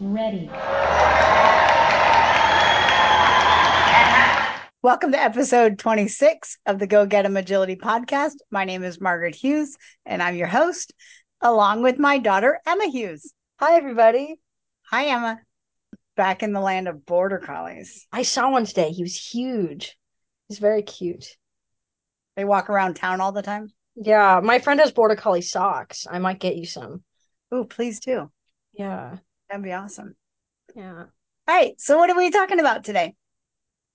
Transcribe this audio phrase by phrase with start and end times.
[0.00, 0.50] Ready.
[4.82, 8.34] Welcome to episode 26 of the Go Get 'em Agility podcast.
[8.50, 10.92] My name is Margaret Hughes, and I'm your host,
[11.40, 13.32] along with my daughter, Emma Hughes.
[13.60, 14.40] Hi, everybody.
[14.90, 15.40] Hi, Emma.
[16.16, 18.06] Back in the land of border collies.
[18.12, 18.90] I saw one today.
[18.90, 19.96] He was huge.
[20.48, 21.36] He's very cute.
[22.36, 23.72] They walk around town all the time.
[23.94, 26.06] Yeah, my friend has border collie socks.
[26.10, 27.04] I might get you some.
[27.52, 28.30] Oh, please do.
[28.72, 29.18] Yeah.
[29.48, 30.16] That'd be awesome.
[30.74, 31.04] Yeah.
[31.46, 31.80] All right.
[31.80, 33.14] So, what are we talking about today?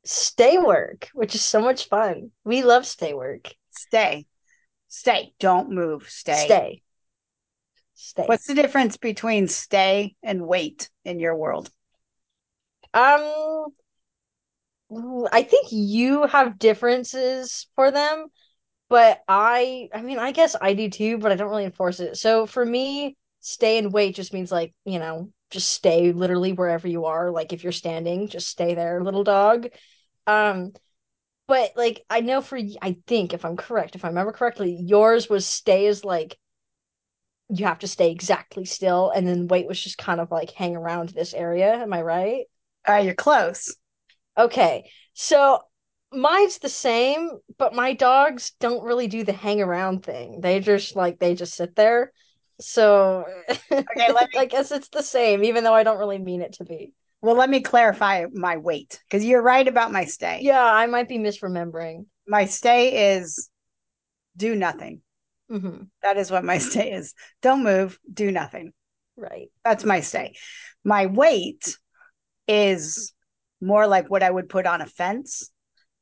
[0.06, 2.32] Stay work, which is so much fun.
[2.44, 3.54] We love stay work.
[3.72, 4.26] Stay.
[4.88, 5.34] Stay.
[5.40, 6.10] Don't move.
[6.10, 6.46] Stay.
[6.46, 6.82] Stay.
[7.96, 8.26] Stay.
[8.26, 11.70] What's the difference between stay and wait in your world?
[12.94, 13.66] Um,
[15.32, 18.28] I think you have differences for them,
[18.90, 22.18] but I, I mean, I guess I do too, but I don't really enforce it.
[22.18, 26.88] So for me, stay and wait just means like, you know, just stay literally wherever
[26.88, 27.32] you are.
[27.32, 29.70] Like if you're standing, just stay there, little dog.
[30.28, 30.74] Um,
[31.48, 35.30] but like I know for I think if I'm correct, if I remember correctly, yours
[35.30, 36.38] was stay is like
[37.50, 40.76] you have to stay exactly still, and then wait was just kind of like hang
[40.76, 41.74] around this area.
[41.76, 42.46] Am I right?
[42.88, 43.76] Uh, you're close.
[44.38, 45.62] Okay, so
[46.14, 50.42] mine's the same, but my dogs don't really do the hang around thing.
[50.42, 52.14] They just like they just sit there.
[52.60, 53.26] So
[53.72, 56.54] Okay, let me- I guess it's the same, even though I don't really mean it
[56.54, 56.94] to be.
[57.22, 60.40] Well, let me clarify my wait because you're right about my stay.
[60.42, 62.06] Yeah, I might be misremembering.
[62.28, 63.50] My stay is
[64.38, 65.02] do nothing.
[65.50, 67.14] hmm That is what my stay is.
[67.42, 68.72] Don't move, do nothing.
[69.18, 69.50] Right.
[69.66, 70.36] That's my stay.
[70.84, 71.78] My wait
[72.48, 73.14] is
[73.62, 75.52] more like what I would put on a fence.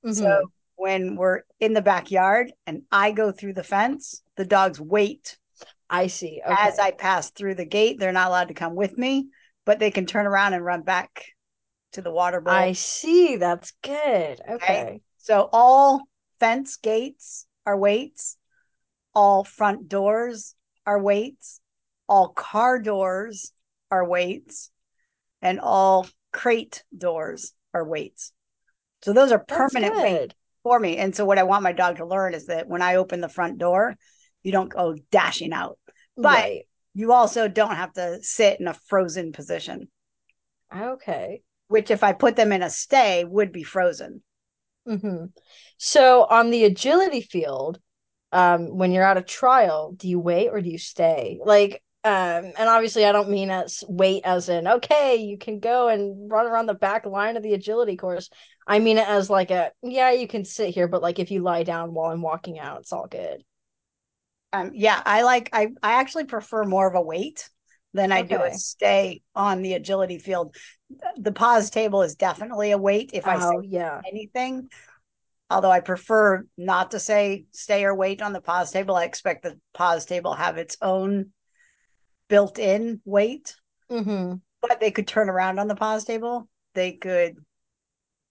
[0.03, 0.13] Mhm.
[0.13, 5.38] So when we're in the backyard and I go through the fence, the dogs wait
[5.89, 6.41] I see.
[6.45, 6.55] Okay.
[6.57, 7.99] as I pass through the gate.
[7.99, 9.27] They're not allowed to come with me,
[9.66, 11.25] but they can turn around and run back
[11.94, 12.53] to the water bowl.
[12.53, 13.38] I see.
[13.38, 14.41] That's good.
[14.50, 15.01] Okay.
[15.17, 16.01] So all
[16.39, 18.38] fence gates are waits,
[19.13, 21.59] all front doors are waits,
[22.07, 23.51] all car doors
[23.91, 24.72] are waits,
[25.41, 28.31] and all crate doors are waits.
[29.01, 30.97] So those are permanent waits for me.
[30.97, 33.29] And so what I want my dog to learn is that when I open the
[33.29, 33.95] front door,
[34.47, 35.78] you don't go dashing out.
[36.24, 36.66] But Right.
[36.96, 39.90] you also don't have to sit in a frozen position,
[40.74, 41.44] Okay.
[41.69, 44.22] which if I put them in a stay would be frozen.
[44.86, 45.25] hmm
[45.78, 47.80] So on the agility field,
[48.31, 51.40] um, when you're at a trial, do you wait or do you stay?
[51.44, 55.90] Like, um, and obviously I don't mean as wait as in okay, you can go
[55.90, 58.30] and run around the back line of the agility course.
[58.68, 61.41] I mean it as like a yeah, you can sit here, but like if you
[61.41, 63.44] lie down while I'm walking out, it's all good.
[64.53, 67.50] Um, yeah, I like I I actually prefer more of a wait
[67.94, 70.56] than I do a stay on the agility field.
[71.18, 74.02] The pause table is definitely a wait if I Oh say yeah.
[74.06, 74.69] anything.
[75.50, 78.96] Although I prefer not to say stay or wait on the pause table.
[78.96, 81.31] I expect the pause table have its own
[82.30, 83.56] built-in wait,
[83.90, 86.50] hmm but they could turn around on the pause table.
[86.74, 87.38] They could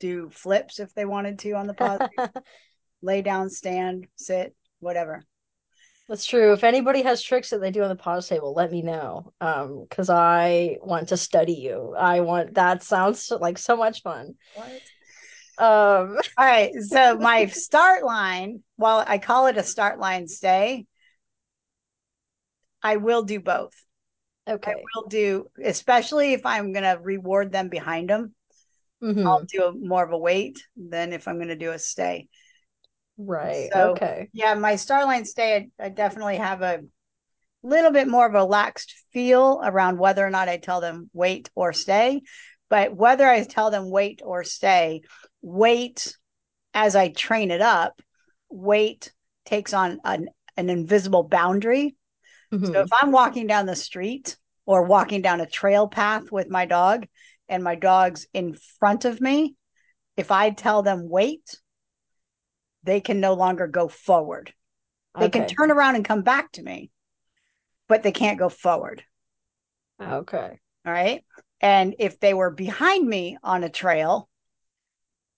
[0.01, 2.01] do flips if they wanted to on the pause,
[3.03, 5.25] lay down, stand, sit, whatever.
[6.09, 6.53] That's true.
[6.53, 9.33] If anybody has tricks that they do on the pause table, let me know.
[9.41, 11.95] Um, because I want to study you.
[11.99, 14.35] I want that sounds like so much fun.
[14.55, 14.71] What?
[15.59, 16.73] Um, All right.
[16.89, 20.87] So my start line, while I call it a start line stay,
[22.83, 23.75] I will do both.
[24.49, 24.71] Okay.
[24.71, 28.33] I will do, especially if I'm going to reward them behind them.
[29.03, 29.27] Mhm.
[29.27, 32.29] I'll do a, more of a wait than if I'm going to do a stay.
[33.19, 33.71] Right.
[33.73, 34.29] So- Okay.
[34.33, 36.81] Yeah, my start line stay, I, I definitely have a
[37.63, 41.51] little bit more of a relaxed feel around whether or not I tell them wait
[41.55, 42.23] or stay.
[42.69, 45.03] But whether I tell them wait or stay,
[45.41, 46.17] wait
[46.75, 48.01] as I train it up,
[48.51, 49.13] wait
[49.45, 51.97] takes on an, an invisible boundary.
[52.53, 52.67] Mhm.
[52.73, 54.37] So if I'm walking down the street
[54.67, 57.07] or walking down a trail path with my dog
[57.49, 59.55] and my dog's in front of me,
[60.17, 61.59] if I tell them wait,
[62.87, 64.55] they can no longer go forward.
[65.19, 66.91] They can turn around and come back to me,
[67.89, 69.03] but they can't go forward.
[70.01, 70.59] Okay.
[70.87, 71.25] All right.
[71.61, 74.29] And if they were behind me on a trail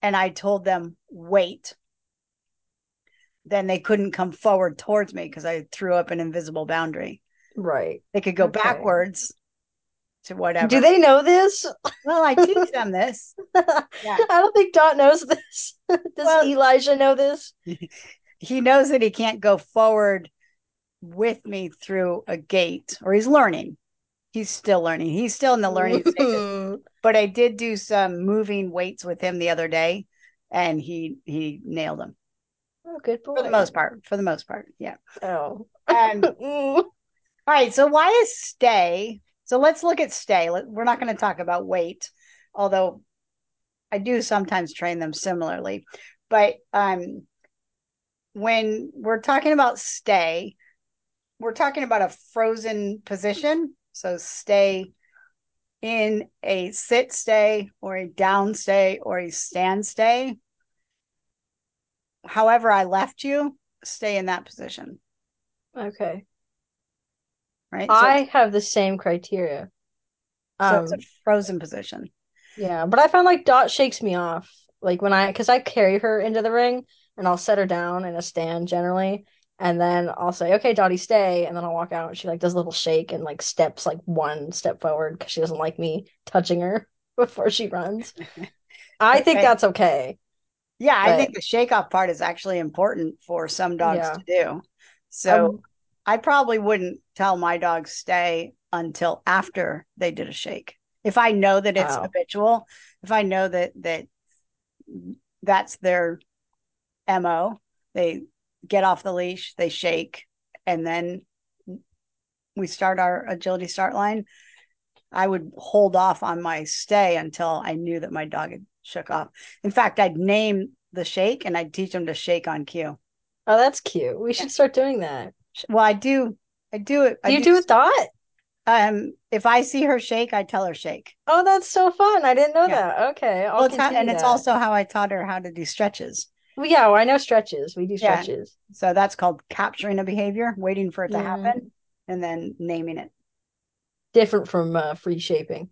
[0.02, 1.74] and I told them wait,
[3.44, 7.22] then they couldn't come forward towards me because I threw up an invisible boundary.
[7.56, 8.02] Right.
[8.12, 8.60] They could go Okay.
[8.60, 9.32] backwards
[10.24, 10.68] to whatever.
[10.68, 11.64] Do they know this?
[12.04, 13.34] Well, I teach them this.
[13.54, 13.84] I
[14.28, 15.74] don't think Dot knows this.
[15.88, 17.52] Does Well- Elijah know this?
[18.40, 20.30] He knows that he can't go forward
[21.02, 23.76] with me through a gate, or he's learning.
[24.30, 25.08] he's still learning.
[25.10, 26.78] He's still in the learning stages.
[27.02, 30.06] But I did do some moving waits with him the other day,
[30.52, 32.14] and he he nailed them.
[32.86, 33.34] Oh, good boy.
[33.34, 34.04] For the most part.
[34.04, 34.98] For the most part, yeah.
[35.20, 35.66] Oh.
[35.88, 36.84] Um, all
[37.44, 37.74] right.
[37.74, 39.20] So why is stay?
[39.48, 40.50] So let's look at stay.
[40.50, 42.10] We're not going to talk about wait,
[42.54, 43.00] although
[43.90, 45.86] I do sometimes train them similarly.
[46.28, 47.26] But um,
[48.34, 50.54] when we're talking about stay,
[51.40, 53.74] we're talking about a frozen position.
[53.92, 54.92] So stay
[55.80, 60.36] in a sit stay or a down stay or a stand stay.
[62.26, 65.00] However, I left you, stay in that position.
[65.74, 66.26] Okay.
[67.70, 67.90] Right.
[67.90, 69.70] I so, have the same criteria.
[70.60, 72.10] So um, it's a frozen position.
[72.56, 74.50] Yeah, but I found like Dot shakes me off.
[74.80, 76.84] Like when I, because I carry her into the ring
[77.16, 79.26] and I'll set her down in a stand generally.
[79.60, 81.46] And then I'll say, okay, Dottie, stay.
[81.46, 83.86] And then I'll walk out and she like does a little shake and like steps
[83.86, 88.14] like one step forward because she doesn't like me touching her before she runs.
[89.00, 89.24] I okay.
[89.24, 90.18] think that's okay.
[90.78, 94.12] Yeah, but, I think the shake off part is actually important for some dogs yeah.
[94.12, 94.62] to do.
[95.10, 95.60] So um,
[96.08, 100.76] I probably wouldn't tell my dog stay until after they did a shake.
[101.04, 102.66] If I know that it's habitual,
[103.02, 104.06] if I know that that
[105.42, 106.18] that's their
[107.06, 107.60] MO,
[107.92, 108.22] they
[108.66, 110.24] get off the leash, they shake,
[110.66, 111.26] and then
[112.56, 114.24] we start our agility start line.
[115.12, 119.10] I would hold off on my stay until I knew that my dog had shook
[119.10, 119.28] off.
[119.62, 122.98] In fact, I'd name the shake and I'd teach them to shake on cue.
[123.46, 124.18] Oh, that's cute.
[124.18, 124.40] We yeah.
[124.40, 125.34] should start doing that.
[125.68, 126.36] Well, I do.
[126.72, 127.18] I do it.
[127.24, 128.08] I you do, do Dot?
[128.66, 131.14] Um, if I see her shake, I tell her shake.
[131.26, 132.24] Oh, that's so fun!
[132.24, 132.88] I didn't know yeah.
[132.88, 133.10] that.
[133.10, 134.16] Okay, I'll well, it's how, and that.
[134.16, 136.28] it's also how I taught her how to do stretches.
[136.56, 137.76] Well, yeah, well, I know stretches.
[137.76, 138.56] We do stretches.
[138.68, 138.74] Yeah.
[138.74, 141.36] So that's called capturing a behavior, waiting for it to yeah.
[141.36, 141.72] happen,
[142.08, 143.10] and then naming it.
[144.12, 145.70] Different from uh, free shaping.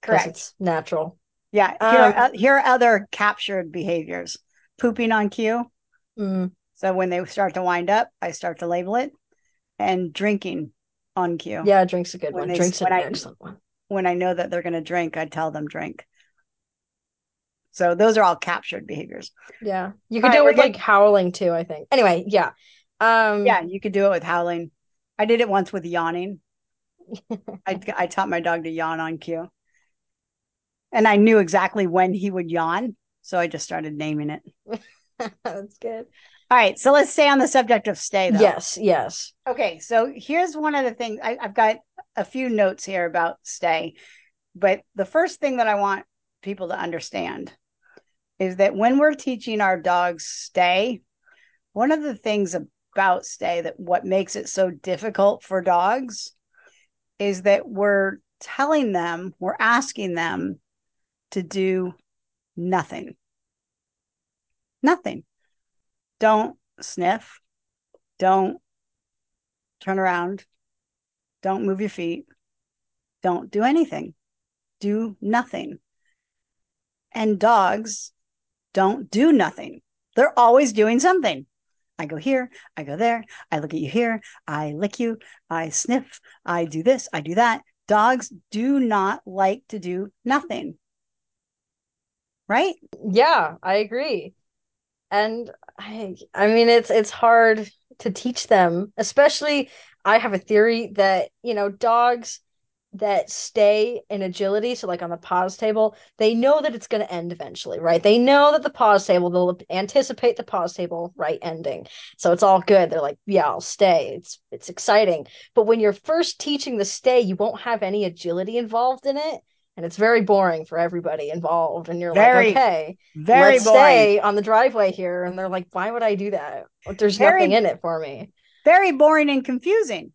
[0.00, 0.26] Correct.
[0.28, 1.18] It's natural.
[1.52, 1.76] Yeah.
[1.80, 4.36] Here, um, are, here are other captured behaviors.
[4.80, 5.70] Pooping on cue.
[6.18, 6.50] Mm.
[6.74, 9.12] So when they start to wind up, I start to label it.
[9.82, 10.72] And drinking
[11.16, 11.62] on cue.
[11.64, 12.48] Yeah, drink's a good when one.
[12.48, 13.56] They, drink's an I, excellent one.
[13.88, 16.06] When I know that they're going to drink, I tell them drink.
[17.72, 19.32] So those are all captured behaviors.
[19.62, 19.92] Yeah.
[20.08, 20.72] You could all do right, it with getting...
[20.72, 21.88] like howling too, I think.
[21.90, 22.50] Anyway, yeah.
[23.00, 24.70] Um Yeah, you could do it with howling.
[25.18, 26.40] I did it once with yawning.
[27.66, 29.48] I I taught my dog to yawn on cue.
[30.92, 34.42] And I knew exactly when he would yawn, so I just started naming it.
[35.42, 36.06] That's good.
[36.52, 38.38] All right, so let's stay on the subject of stay though.
[38.38, 39.32] Yes, yes.
[39.48, 41.76] Okay, so here's one of the things I, I've got
[42.14, 43.94] a few notes here about stay,
[44.54, 46.04] but the first thing that I want
[46.42, 47.50] people to understand
[48.38, 51.00] is that when we're teaching our dogs stay,
[51.72, 56.32] one of the things about stay that what makes it so difficult for dogs
[57.18, 60.60] is that we're telling them, we're asking them
[61.30, 61.94] to do
[62.58, 63.16] nothing.
[64.82, 65.24] Nothing.
[66.22, 67.40] Don't sniff.
[68.20, 68.58] Don't
[69.80, 70.46] turn around.
[71.42, 72.26] Don't move your feet.
[73.24, 74.14] Don't do anything.
[74.78, 75.80] Do nothing.
[77.10, 78.12] And dogs
[78.72, 79.82] don't do nothing.
[80.14, 81.44] They're always doing something.
[81.98, 85.18] I go here, I go there, I look at you here, I lick you,
[85.50, 87.62] I sniff, I do this, I do that.
[87.88, 90.78] Dogs do not like to do nothing.
[92.48, 92.76] Right?
[93.10, 94.34] Yeah, I agree.
[95.12, 95.50] And
[95.84, 99.70] I I mean it's it's hard to teach them, especially
[100.04, 102.40] I have a theory that, you know, dogs
[102.94, 107.00] that stay in agility, so like on the pause table, they know that it's going
[107.02, 108.02] to end eventually, right?
[108.02, 111.86] They know that the pause table, they'll anticipate the pause table right ending.
[112.18, 112.90] So it's all good.
[112.90, 114.14] They're like, yeah, I'll stay.
[114.16, 115.26] It's it's exciting.
[115.54, 119.40] But when you're first teaching the stay, you won't have any agility involved in it.
[119.76, 121.88] And it's very boring for everybody involved.
[121.88, 123.78] And you're very, like, okay, very let's boring.
[123.78, 125.24] stay on the driveway here.
[125.24, 126.64] And they're like, why would I do that?
[126.98, 128.30] There's very, nothing in it for me.
[128.64, 130.12] Very boring and confusing.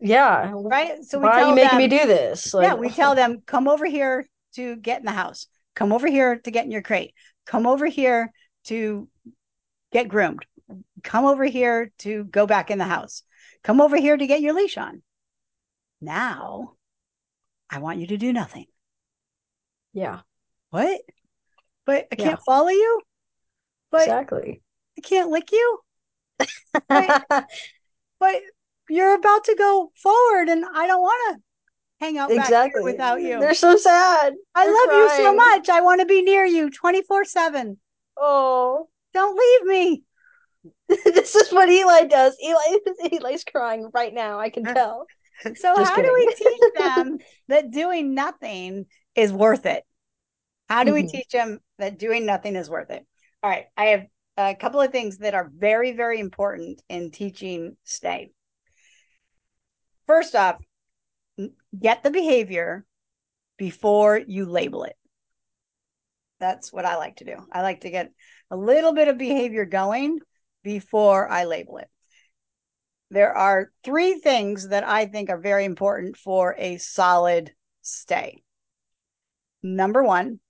[0.00, 0.52] Yeah.
[0.54, 1.02] Right.
[1.04, 2.52] So why are you making them, me do this?
[2.52, 5.46] Like, yeah, we tell them come over here to get in the house.
[5.74, 7.14] Come over here to get in your crate.
[7.46, 8.32] Come over here
[8.64, 9.08] to
[9.90, 10.44] get groomed.
[11.02, 13.22] Come over here to go back in the house.
[13.64, 15.02] Come over here to get your leash on.
[16.00, 16.74] Now,
[17.70, 18.66] I want you to do nothing.
[19.92, 20.20] Yeah.
[20.70, 21.00] What?
[21.86, 22.44] But I can't yeah.
[22.44, 23.00] follow you?
[23.90, 24.62] But exactly.
[24.96, 25.78] I can't lick you?
[26.88, 27.24] but,
[28.20, 28.42] but
[28.88, 31.42] you're about to go forward and I don't want to
[32.00, 33.40] hang out exactly without you.
[33.40, 34.34] They're so sad.
[34.54, 35.02] I They're love crying.
[35.02, 35.68] you so much.
[35.68, 37.78] I want to be near you 24 7.
[38.16, 38.88] Oh.
[39.14, 40.02] Don't leave me.
[41.04, 42.36] this is what Eli does.
[42.42, 42.78] Eli
[43.12, 44.38] Eli's crying right now.
[44.38, 45.06] I can uh, tell.
[45.40, 48.86] So, Just how do we teach them that doing nothing
[49.18, 49.84] is worth it?
[50.68, 51.10] How do we Mhm.
[51.10, 53.04] teach them that doing nothing is worth it?
[53.42, 53.66] All right.
[53.76, 54.06] I have
[54.36, 58.30] a couple of things that are very, very important in teaching stay.
[60.06, 60.56] First off,
[61.78, 62.84] get the behavior
[63.56, 64.96] before you label it.
[66.38, 67.36] That's what I like to do.
[67.50, 68.12] I like to get
[68.50, 70.20] a little bit of behavior going
[70.62, 71.88] before I label it.
[73.10, 78.42] There are three things that I think are very important for a solid stay.
[79.62, 80.40] Number one,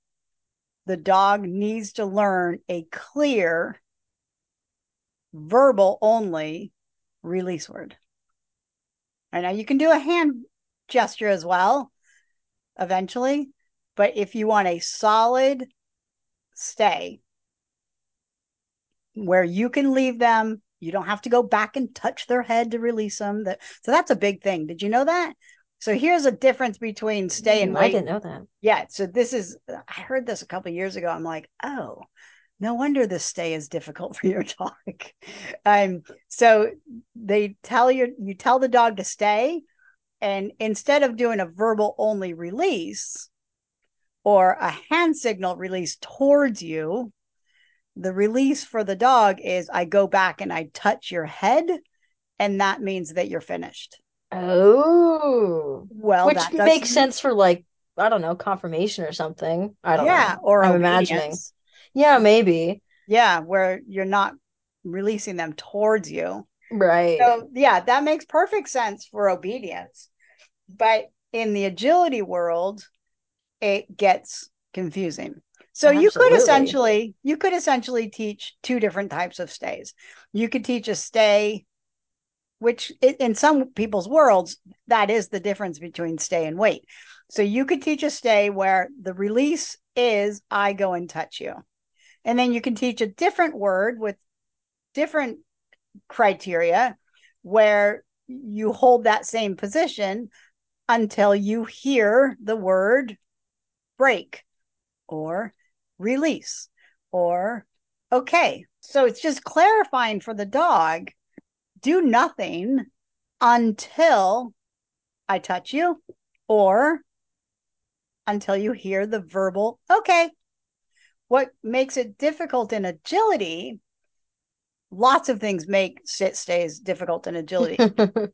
[0.86, 3.80] the dog needs to learn a clear,
[5.32, 6.72] verbal only
[7.22, 7.96] release word.
[9.32, 10.44] I know you can do a hand
[10.88, 11.92] gesture as well
[12.78, 13.50] eventually,
[13.96, 15.66] but if you want a solid
[16.54, 17.20] stay
[19.14, 22.70] where you can leave them, you don't have to go back and touch their head
[22.70, 23.44] to release them.
[23.44, 24.66] That so that's a big thing.
[24.66, 25.34] Did you know that?
[25.80, 28.42] So here's a difference between stay and Mm, I didn't know that.
[28.60, 28.86] Yeah.
[28.88, 31.08] So this is I heard this a couple years ago.
[31.08, 32.02] I'm like, oh,
[32.60, 34.72] no wonder this stay is difficult for your dog.
[35.64, 36.70] um, so
[37.14, 39.62] they tell you you tell the dog to stay,
[40.20, 43.28] and instead of doing a verbal only release
[44.24, 47.12] or a hand signal release towards you,
[47.96, 51.64] the release for the dog is I go back and I touch your head,
[52.38, 54.00] and that means that you're finished.
[54.30, 57.64] Oh, Well, which that makes sense for like,
[57.96, 59.76] I don't know, conformation or something.
[59.82, 60.40] I don't yeah, know.
[60.42, 61.42] or I'm imagining.
[61.94, 62.82] Yeah, maybe.
[63.06, 64.34] Yeah, where you're not
[64.84, 66.46] releasing them towards you.
[66.70, 67.20] Right.
[67.20, 70.10] So, yeah, that makes perfect sense for obedience.
[70.68, 72.86] But in the agility world,
[73.60, 75.42] it gets confusing.
[75.72, 79.94] So you could essentially you could essentially teach two different types of stays.
[80.32, 81.66] You could teach a stay
[82.58, 84.56] which in some people's worlds
[84.88, 86.84] that is the difference between stay and wait.
[87.30, 91.54] So you could teach a stay where the release is I go and touch you.
[92.24, 94.16] And then you can teach a different word with
[94.94, 95.38] different
[96.08, 96.96] criteria
[97.42, 100.30] where you hold that same position
[100.88, 103.16] until you hear the word
[103.98, 104.42] break
[105.06, 105.52] or
[105.98, 106.68] release
[107.12, 107.66] or
[108.10, 108.64] okay.
[108.80, 111.10] So it's just clarifying for the dog
[111.80, 112.86] do nothing
[113.40, 114.52] until
[115.28, 116.02] I touch you
[116.46, 117.00] or
[118.26, 120.30] until you hear the verbal okay.
[121.28, 123.80] What makes it difficult in agility,
[124.90, 127.78] lots of things make sit stays difficult in agility.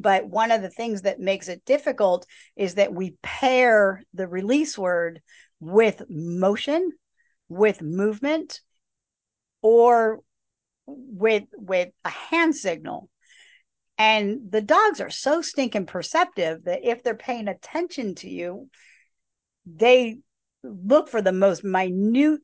[0.00, 2.24] But one of the things that makes it difficult
[2.54, 5.20] is that we pair the release word
[5.58, 6.92] with motion,
[7.48, 8.60] with movement,
[9.60, 10.20] or
[10.88, 13.08] with with a hand signal.
[13.98, 18.68] And the dogs are so stinking perceptive that if they're paying attention to you,
[19.66, 20.18] they
[20.62, 22.40] look for the most minute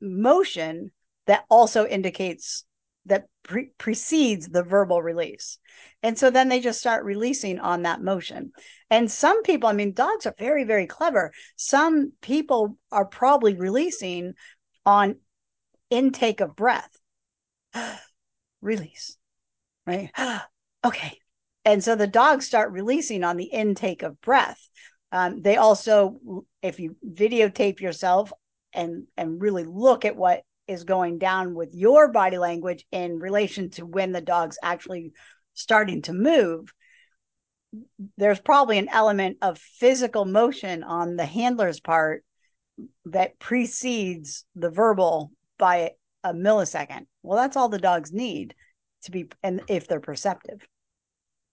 [0.00, 0.90] motion
[1.26, 2.64] that also indicates
[3.06, 5.58] that pre- precedes the verbal release.
[6.02, 8.52] And so then they just start releasing on that motion.
[8.90, 11.32] And some people, I mean, dogs are very, very clever.
[11.56, 14.34] Some people are probably releasing
[14.84, 15.16] on
[15.90, 16.90] intake of breath,
[18.60, 19.16] release,
[19.86, 20.10] right?
[20.84, 21.18] okay.
[21.64, 24.60] And so the dogs start releasing on the intake of breath.
[25.12, 28.32] Um, they also, if you videotape yourself
[28.72, 33.70] and and really look at what is going down with your body language in relation
[33.70, 35.12] to when the dog's actually
[35.54, 36.72] starting to move,
[38.16, 42.24] there's probably an element of physical motion on the handler's part
[43.06, 45.92] that precedes the verbal by
[46.24, 47.06] a millisecond.
[47.22, 48.54] Well, that's all the dogs need
[49.04, 50.66] to be, and if they're perceptive.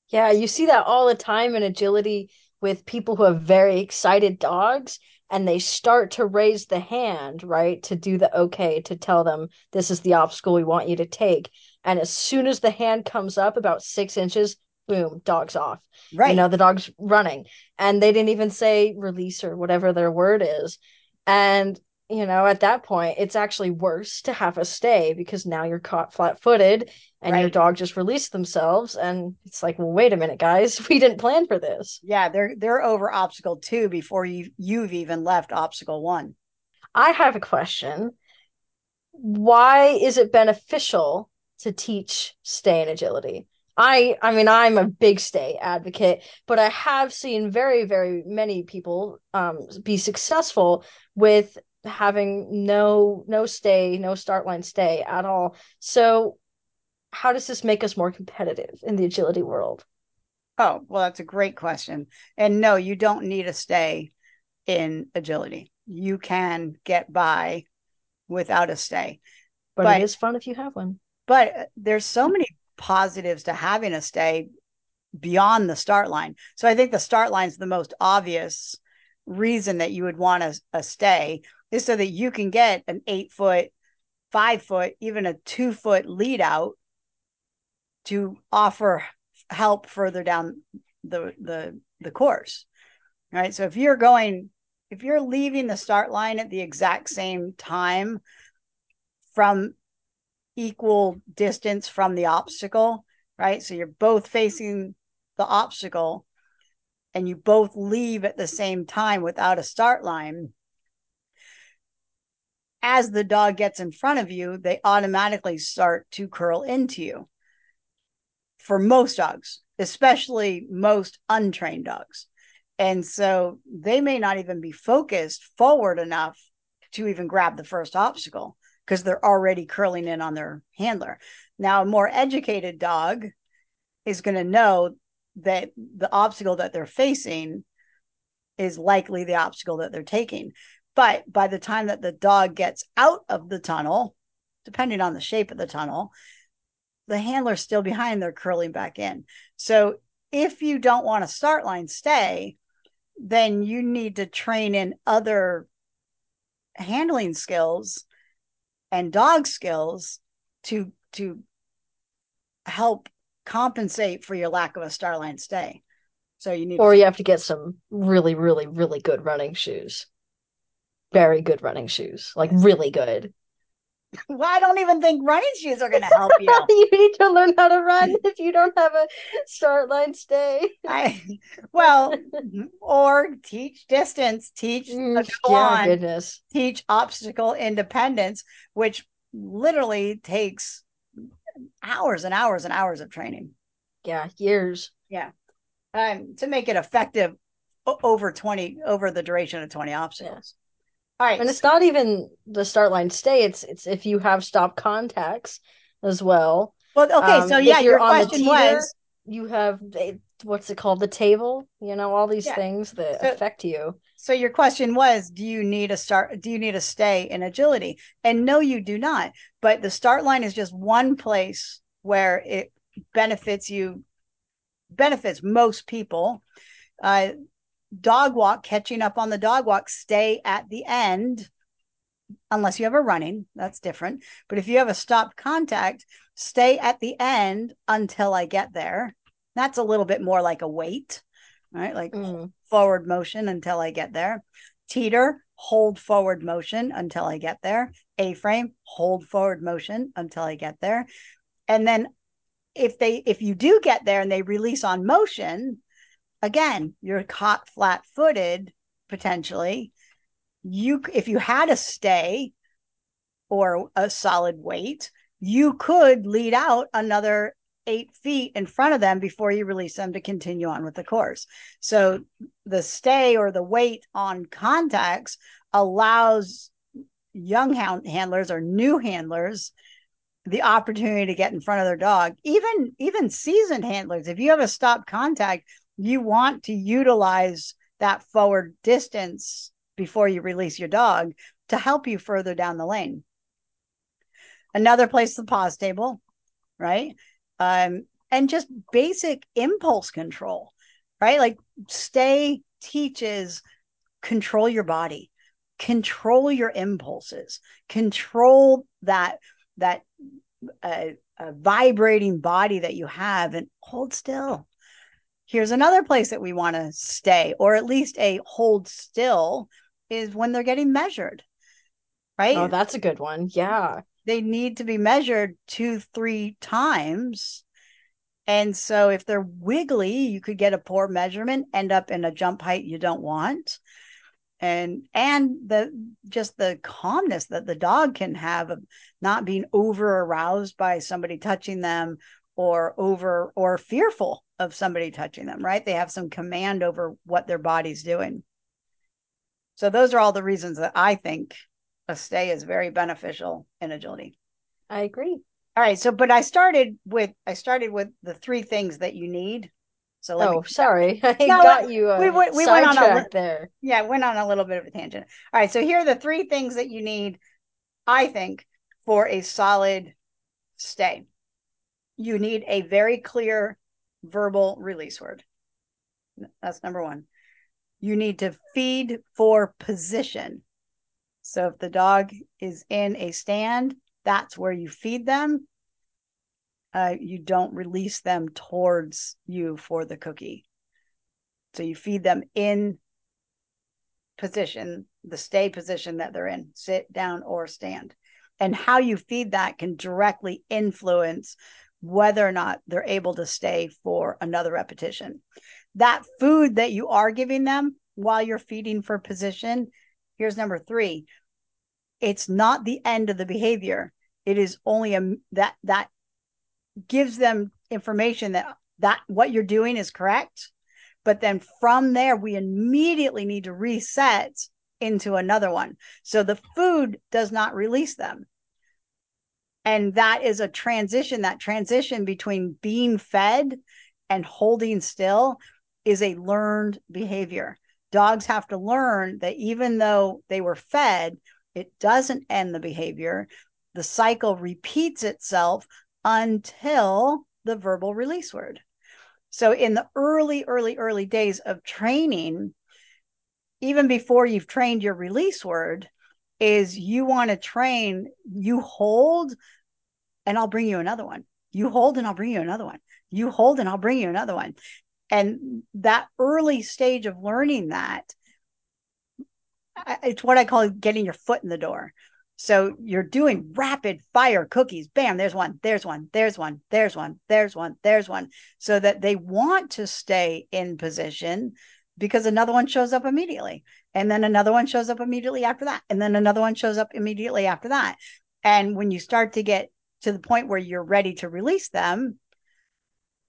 [0.09, 4.39] Yeah, you see that all the time in agility with people who have very excited
[4.39, 4.99] dogs
[5.29, 9.47] and they start to raise the hand, right, to do the okay, to tell them
[9.71, 11.51] this is the obstacle we want you to take.
[11.83, 14.57] And as soon as the hand comes up about six inches,
[14.87, 15.79] boom, dog's off.
[16.13, 16.31] Right.
[16.31, 17.45] You know, the dog's running.
[17.77, 20.79] And they didn't even say release or whatever their word is.
[21.27, 25.63] And you know, at that point, it's actually worse to have a stay because now
[25.65, 26.89] you're caught flat footed
[27.21, 27.53] and your Right.
[27.53, 28.95] dog just released themselves.
[28.95, 31.99] And it's like, well, wait a minute, guys, we didn't plan for this.
[32.03, 36.35] Yeah, they're they're over obstacle two before you you've even left obstacle one.
[36.95, 38.13] I have a question.
[39.11, 43.47] Why is it beneficial to teach stay and agility?
[43.77, 48.63] I I mean I'm a big stay advocate, but I have seen very very many
[48.63, 50.83] people um be successful
[51.15, 55.55] with having no no stay, no start line stay at all.
[55.79, 56.37] So
[57.13, 59.85] how does this make us more competitive in the agility world?
[60.57, 62.07] Oh, well, that's a great question.
[62.37, 64.11] And no, you don't need a stay
[64.65, 65.71] in agility.
[65.87, 67.63] You can get by
[68.27, 69.21] without a stay.
[69.75, 70.99] But, But it is fun if you have one.
[71.27, 72.45] but there's so many
[72.77, 74.49] positives to having a stay
[75.17, 76.35] beyond the start line.
[76.55, 78.75] So I think the start line is the most obvious
[79.25, 81.41] reason that you would want a, a stay
[81.71, 83.69] is so that you can get an eight foot,
[84.31, 86.73] five foot, even a two foot lead out
[88.05, 89.03] to offer
[89.49, 90.61] help further down
[91.03, 92.65] the the the course.
[93.31, 93.53] Right.
[93.53, 94.49] So if you're going,
[94.89, 98.19] if you're leaving the start line at the exact same time
[99.35, 99.75] from
[100.55, 103.05] equal distance from the obstacle,
[103.37, 103.61] right?
[103.61, 104.95] So you're both facing
[105.37, 106.25] the obstacle
[107.13, 110.53] and you both leave at the same time without a start line,
[112.81, 117.27] as the dog gets in front of you, they automatically start to curl into you.
[118.59, 122.27] For most dogs, especially most untrained dogs.
[122.77, 126.39] And so they may not even be focused forward enough
[126.93, 131.19] to even grab the first obstacle because they're already curling in on their handler.
[131.57, 133.27] Now, a more educated dog
[134.05, 134.95] is going to know
[135.37, 137.63] that the obstacle that they're facing
[138.57, 140.51] is likely the obstacle that they're taking.
[140.99, 144.17] But by the time that the dog gets out of the tunnel,
[144.65, 146.11] depending on the shape of the tunnel,
[147.07, 149.23] the handler's still behind, they're curling back in.
[149.55, 150.01] So
[150.33, 152.57] if you don't want a start line stay,
[153.15, 155.67] then you need to train in other
[156.75, 158.03] handling skills
[158.91, 160.19] and dog skills
[160.63, 161.39] to to
[162.65, 163.07] help
[163.45, 165.81] compensate for your lack of a start line stay.
[166.39, 169.53] So you need Or to, you have to get some really, really, really good running
[169.53, 170.05] shoes.
[171.13, 172.33] Very good running shoes.
[172.35, 173.33] Like really good.
[174.27, 176.47] well, I don't even think running shoes are going to help you.
[176.69, 179.07] you need to learn how to run if you don't have a
[179.45, 180.69] start line stay.
[180.87, 181.21] I
[181.71, 182.15] well,
[182.81, 186.41] or teach distance, teach Mm, yeah, on, goodness.
[186.51, 190.83] teach obstacle independence, which literally takes
[191.83, 193.51] hours and hours and hours of training.
[194.05, 194.91] Yeah, years.
[195.09, 195.31] Yeah.
[195.93, 197.35] Um, to make it effective
[197.85, 200.55] over 20 over the duration of 20 obstacles.
[201.19, 201.39] All right.
[201.39, 205.59] And it's not even the start line stay, it's it's if you have stop contacts
[206.01, 206.73] as well.
[206.95, 211.01] well, okay, Um, so yeah, your question teeter, was you have a- what's it called?
[211.01, 212.55] The table, you know, all these Yeah.
[212.55, 213.99] things that So- affect you.
[214.15, 217.43] so your question was do you need a start do you need a stay in
[217.43, 217.99] agility?
[218.23, 219.33] And no you do not.
[219.61, 222.71] But the start line is just one place where it
[223.13, 224.03] benefits you
[224.89, 226.41] benefits most people.
[227.03, 227.31] Uh
[227.97, 231.49] dog walk, catching up on the dog walk, stay at the end,
[232.51, 234.23] unless you have a running, that's different.
[234.47, 239.15] But if you have a stop contact, stay at the end until I get there.
[239.55, 241.21] That's a little bit more like a wait,
[241.71, 241.93] right?
[241.93, 242.51] Like Mm.
[242.69, 244.43] forward motion until I get there.
[244.89, 247.91] Teeter, hold forward motion until I get there.
[248.17, 251.07] A frame, hold forward motion until I get there.
[251.67, 252.09] And then
[252.75, 255.81] if they if you do get there and they release on motion,
[256.41, 258.73] again, you're caught flat-footed
[259.07, 259.91] potentially.
[260.63, 262.51] You if you had a stay
[263.49, 267.55] or a solid wait, you could lead out another
[267.87, 271.03] eight feet in front of them before you release them to continue on with the
[271.03, 271.47] course.
[271.79, 272.19] So
[272.65, 275.37] the stay or the wait on contacts
[275.73, 276.69] allows
[277.33, 279.71] young handlers or new handlers
[280.45, 282.35] the opportunity to get in front of their dog.
[282.43, 285.63] Even even seasoned handlers, if you have a stop contact,
[285.99, 291.33] you want to utilize that forward distance before you release your dog
[291.67, 293.23] to help you further down the lane.
[294.73, 296.21] Another place, the pause table,
[296.77, 297.15] right?
[297.59, 300.71] Um, and just basic impulse control,
[301.19, 301.39] right?
[301.39, 301.57] Like
[301.89, 303.61] stay teaches
[304.21, 305.29] control your body,
[305.79, 307.59] control your impulses,
[307.89, 309.39] control that
[309.77, 310.03] that
[310.81, 311.07] uh,
[311.37, 314.65] uh, vibrating body that you have, and hold still.
[315.49, 319.67] Here's another place that we want to stay, or at least a hold still,
[320.07, 321.41] is when they're getting measured,
[322.37, 322.55] right?
[322.55, 323.49] Oh, that's a good one.
[323.51, 324.01] Yeah.
[324.27, 327.63] they need to be measured two, three times.
[328.45, 332.31] And so if they're wiggly, you could get a poor measurement, end up in a
[332.31, 333.79] jump height you don't want.
[334.59, 335.91] And and the
[336.27, 338.83] just the calmness that the dog can have of
[339.19, 342.17] not being over aroused by somebody touching them
[342.55, 345.85] or over or fearful of somebody touching them, right?
[345.85, 348.43] They have some command over what their body's doing.
[349.75, 351.55] So those are all the reasons that I think
[352.07, 354.37] a stay is very beneficial in agility.
[354.89, 355.41] I agree.
[355.75, 355.97] All right.
[355.97, 359.71] So, but I started with I started with the three things that you need
[360.21, 361.19] So let Oh, me sorry.
[361.23, 363.69] I no, got you we uh went we went on a there.
[363.81, 365.27] yeah, went on a little bit of a tangent.
[365.53, 367.39] All right, so here are the three things that you need,
[368.07, 368.65] I think,
[369.05, 370.13] for a solid
[370.77, 371.25] stay.
[372.17, 373.77] You need a very clear
[374.23, 375.43] verbal release word.
[376.61, 377.25] That's number one.
[377.99, 380.61] You need to feed for position.
[381.41, 385.67] So if the dog is in a stand, that's where you feed them.
[386.93, 390.65] Uh, you don't release them towards you for the cookie.
[391.73, 392.97] So you feed them in
[394.37, 398.15] position, the stay position that they're in, sit down or stand.
[398.59, 401.55] And how you feed that can directly influence
[402.01, 405.41] whether or not they're able to stay for another repetition.
[405.95, 409.87] That food that you are giving them while you're feeding for position,
[410.37, 411.25] here's number three
[412.19, 414.11] it's not the end of the behavior.
[414.45, 416.09] It is only a that that
[417.07, 420.71] gives them information that that what you're doing is correct.
[421.23, 424.53] But then from there, we immediately need to reset
[424.99, 425.95] into another one.
[426.23, 428.45] So the food does not release them.
[429.89, 431.41] And that is a transition.
[431.41, 433.75] That transition between being fed
[434.29, 435.57] and holding still
[436.05, 437.75] is a learned behavior.
[438.11, 441.37] Dogs have to learn that even though they were fed,
[441.73, 443.47] it doesn't end the behavior.
[443.95, 445.87] The cycle repeats itself
[446.23, 448.79] until the verbal release word.
[449.49, 452.75] So, in the early, early, early days of training,
[453.81, 456.07] even before you've trained your release word,
[456.59, 459.55] is you want to train, you hold,
[460.49, 461.43] and I'll bring you another one.
[461.71, 462.97] You hold, and I'll bring you another one.
[463.29, 464.73] You hold, and I'll bring you another one.
[465.29, 468.23] And that early stage of learning that,
[470.23, 472.13] it's what I call getting your foot in the door.
[472.55, 475.07] So you're doing rapid fire cookies.
[475.07, 478.49] Bam, there's one, there's one, there's one, there's one, there's one, there's one.
[478.79, 481.73] So that they want to stay in position
[482.17, 483.83] because another one shows up immediately.
[484.15, 486.01] And then another one shows up immediately after that.
[486.09, 488.17] And then another one shows up immediately after that.
[488.63, 489.89] And when you start to get
[490.21, 492.39] to the point where you're ready to release them,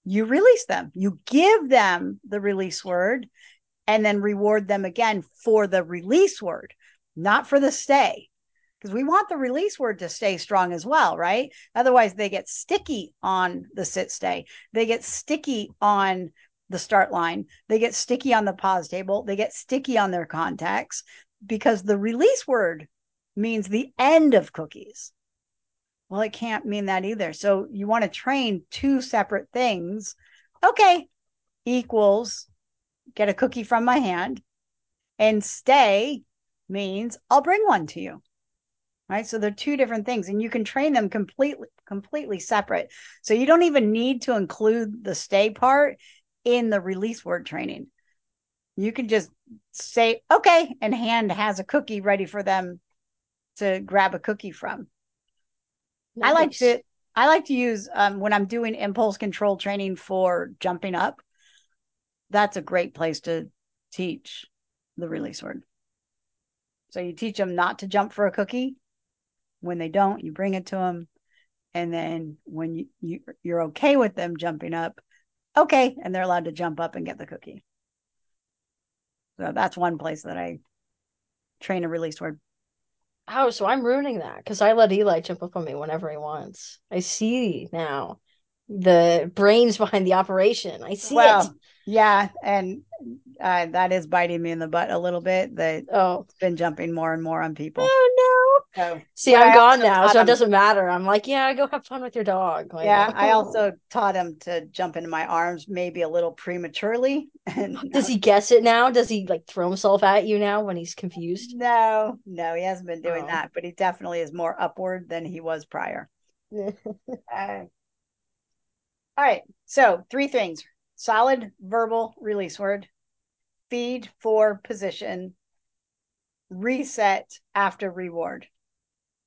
[0.04, 0.90] you release them.
[0.94, 3.26] You give them the release word
[3.86, 6.74] and then reward them again for the release word,
[7.16, 8.30] not for the stay
[8.80, 11.52] because we want the release word to stay strong as well, right?
[11.74, 14.46] Otherwise, they get sticky on the sit stay.
[14.72, 16.30] They get sticky on
[16.70, 17.46] the start line.
[17.68, 19.24] They get sticky on the pause table.
[19.24, 21.02] They get sticky on their contacts
[21.44, 22.88] because the release word
[23.36, 25.12] means the end of cookies.
[26.10, 27.32] Well, it can't mean that either.
[27.32, 30.16] So you want to train two separate things.
[30.62, 31.08] Okay,
[31.64, 32.48] equals
[33.14, 34.42] get a cookie from my hand
[35.20, 36.22] and stay
[36.68, 38.22] means I'll bring one to you.
[39.08, 39.26] Right?
[39.26, 42.92] So they're two different things and you can train them completely completely separate.
[43.22, 45.96] So you don't even need to include the stay part
[46.44, 47.86] in the release word training.
[48.76, 49.30] You can just
[49.70, 52.80] say okay and hand has a cookie ready for them
[53.56, 54.88] to grab a cookie from
[56.16, 56.30] nice.
[56.30, 56.80] i like to
[57.14, 61.20] i like to use um, when i'm doing impulse control training for jumping up
[62.30, 63.48] that's a great place to
[63.92, 64.46] teach
[64.96, 65.62] the release word
[66.90, 68.76] so you teach them not to jump for a cookie
[69.60, 71.08] when they don't, you bring it to them.
[71.72, 75.00] And then when you, you you're okay with them jumping up,
[75.56, 77.62] okay, and they're allowed to jump up and get the cookie.
[79.38, 80.58] So that's one place that I
[81.60, 82.40] train a release word.
[83.32, 86.16] Oh, so I'm ruining that because I let Eli jump up on me whenever he
[86.16, 86.78] wants.
[86.90, 88.18] I see now
[88.68, 90.82] the brains behind the operation.
[90.82, 91.52] I see well, it.
[91.86, 92.82] Yeah, and
[93.40, 95.56] uh, that is biting me in the butt a little bit.
[95.56, 97.86] That oh, it's been jumping more and more on people.
[97.88, 98.39] Oh no!
[98.76, 100.88] So, See, I'm gone now, so it doesn't matter.
[100.88, 102.72] I'm like, yeah, go have fun with your dog.
[102.72, 107.30] Like, yeah, I also taught him to jump into my arms maybe a little prematurely.
[107.92, 108.90] Does he guess it now?
[108.90, 111.56] Does he like throw himself at you now when he's confused?
[111.56, 113.26] No, no, he hasn't been doing oh.
[113.26, 116.08] that, but he definitely is more upward than he was prior.
[116.56, 116.70] uh,
[119.16, 120.62] all right, so three things
[120.94, 122.86] solid verbal release word,
[123.68, 125.34] feed for position,
[126.50, 128.46] reset after reward.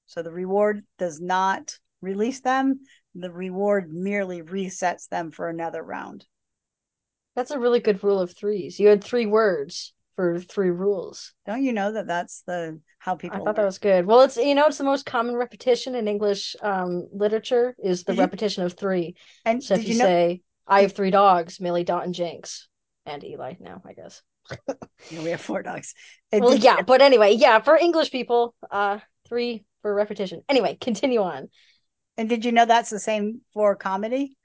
[0.06, 2.82] So the reward does not release them.
[3.16, 6.26] The reward merely resets them for another round.
[7.36, 8.80] That's a really good rule of threes.
[8.80, 11.34] You had three words for three rules.
[11.46, 13.42] Don't you know that that's the how people?
[13.42, 14.06] I thought that was good.
[14.06, 18.14] Well, it's you know it's the most common repetition in English um, literature is the
[18.14, 19.16] repetition of three.
[19.46, 22.68] And so if you, you know, say I have three dogs, Millie, Dot, and Jinx,
[23.06, 24.22] and Eli now, I guess.
[25.10, 25.94] yeah, we have four dogs.
[26.34, 30.42] well, yeah, but anyway, yeah, for English people, uh, three for repetition.
[30.50, 31.50] Anyway, continue on.
[32.18, 34.36] And did you know that's the same for comedy?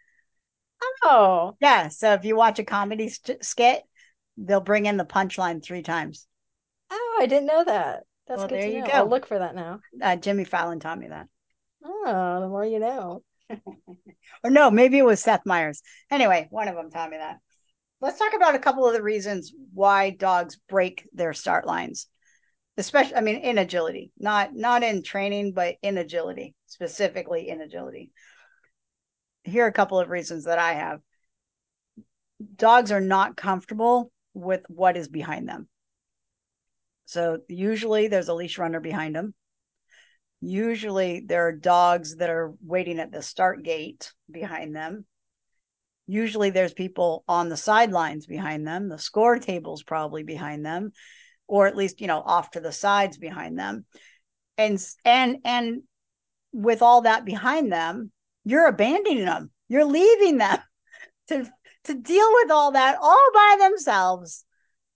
[1.04, 1.88] Oh, Yeah.
[1.88, 3.82] So if you watch a comedy st- skit,
[4.36, 6.26] they'll bring in the punchline three times.
[6.90, 8.04] oh, I didn't know that.
[8.26, 8.86] That's Well, good there to you know.
[8.92, 9.10] I'll go.
[9.10, 9.80] look for that now.
[10.02, 11.28] Uh, Jimmy Fallon taught me that.
[11.84, 13.22] Oh, the more you know.
[14.44, 15.82] Or no, maybe it was Seth Meyers.
[16.10, 17.38] Anyway, one of them taught me that.
[18.00, 22.06] Let's talk about a couple of the reasons why dogs break their start lines.
[22.78, 28.12] Especially, I mean, in agility, not not in training, but in agility, specifically in agility.
[29.42, 31.00] Here are a couple of reasons that I have.
[32.54, 35.68] Dogs are not comfortable with what is behind them.
[37.06, 39.34] So usually there's a leash runner behind them.
[40.40, 45.04] Usually there are dogs that are waiting at the start gate behind them.
[46.06, 48.88] Usually there's people on the sidelines behind them.
[48.88, 50.92] The score table's probably behind them,
[51.48, 53.84] or at least, you know, off to the sides behind them.
[54.56, 55.82] And and and
[56.52, 58.12] with all that behind them,
[58.44, 59.50] you're abandoning them.
[59.68, 60.58] You're leaving them
[61.28, 61.50] to
[61.84, 64.44] to deal with all that all by themselves.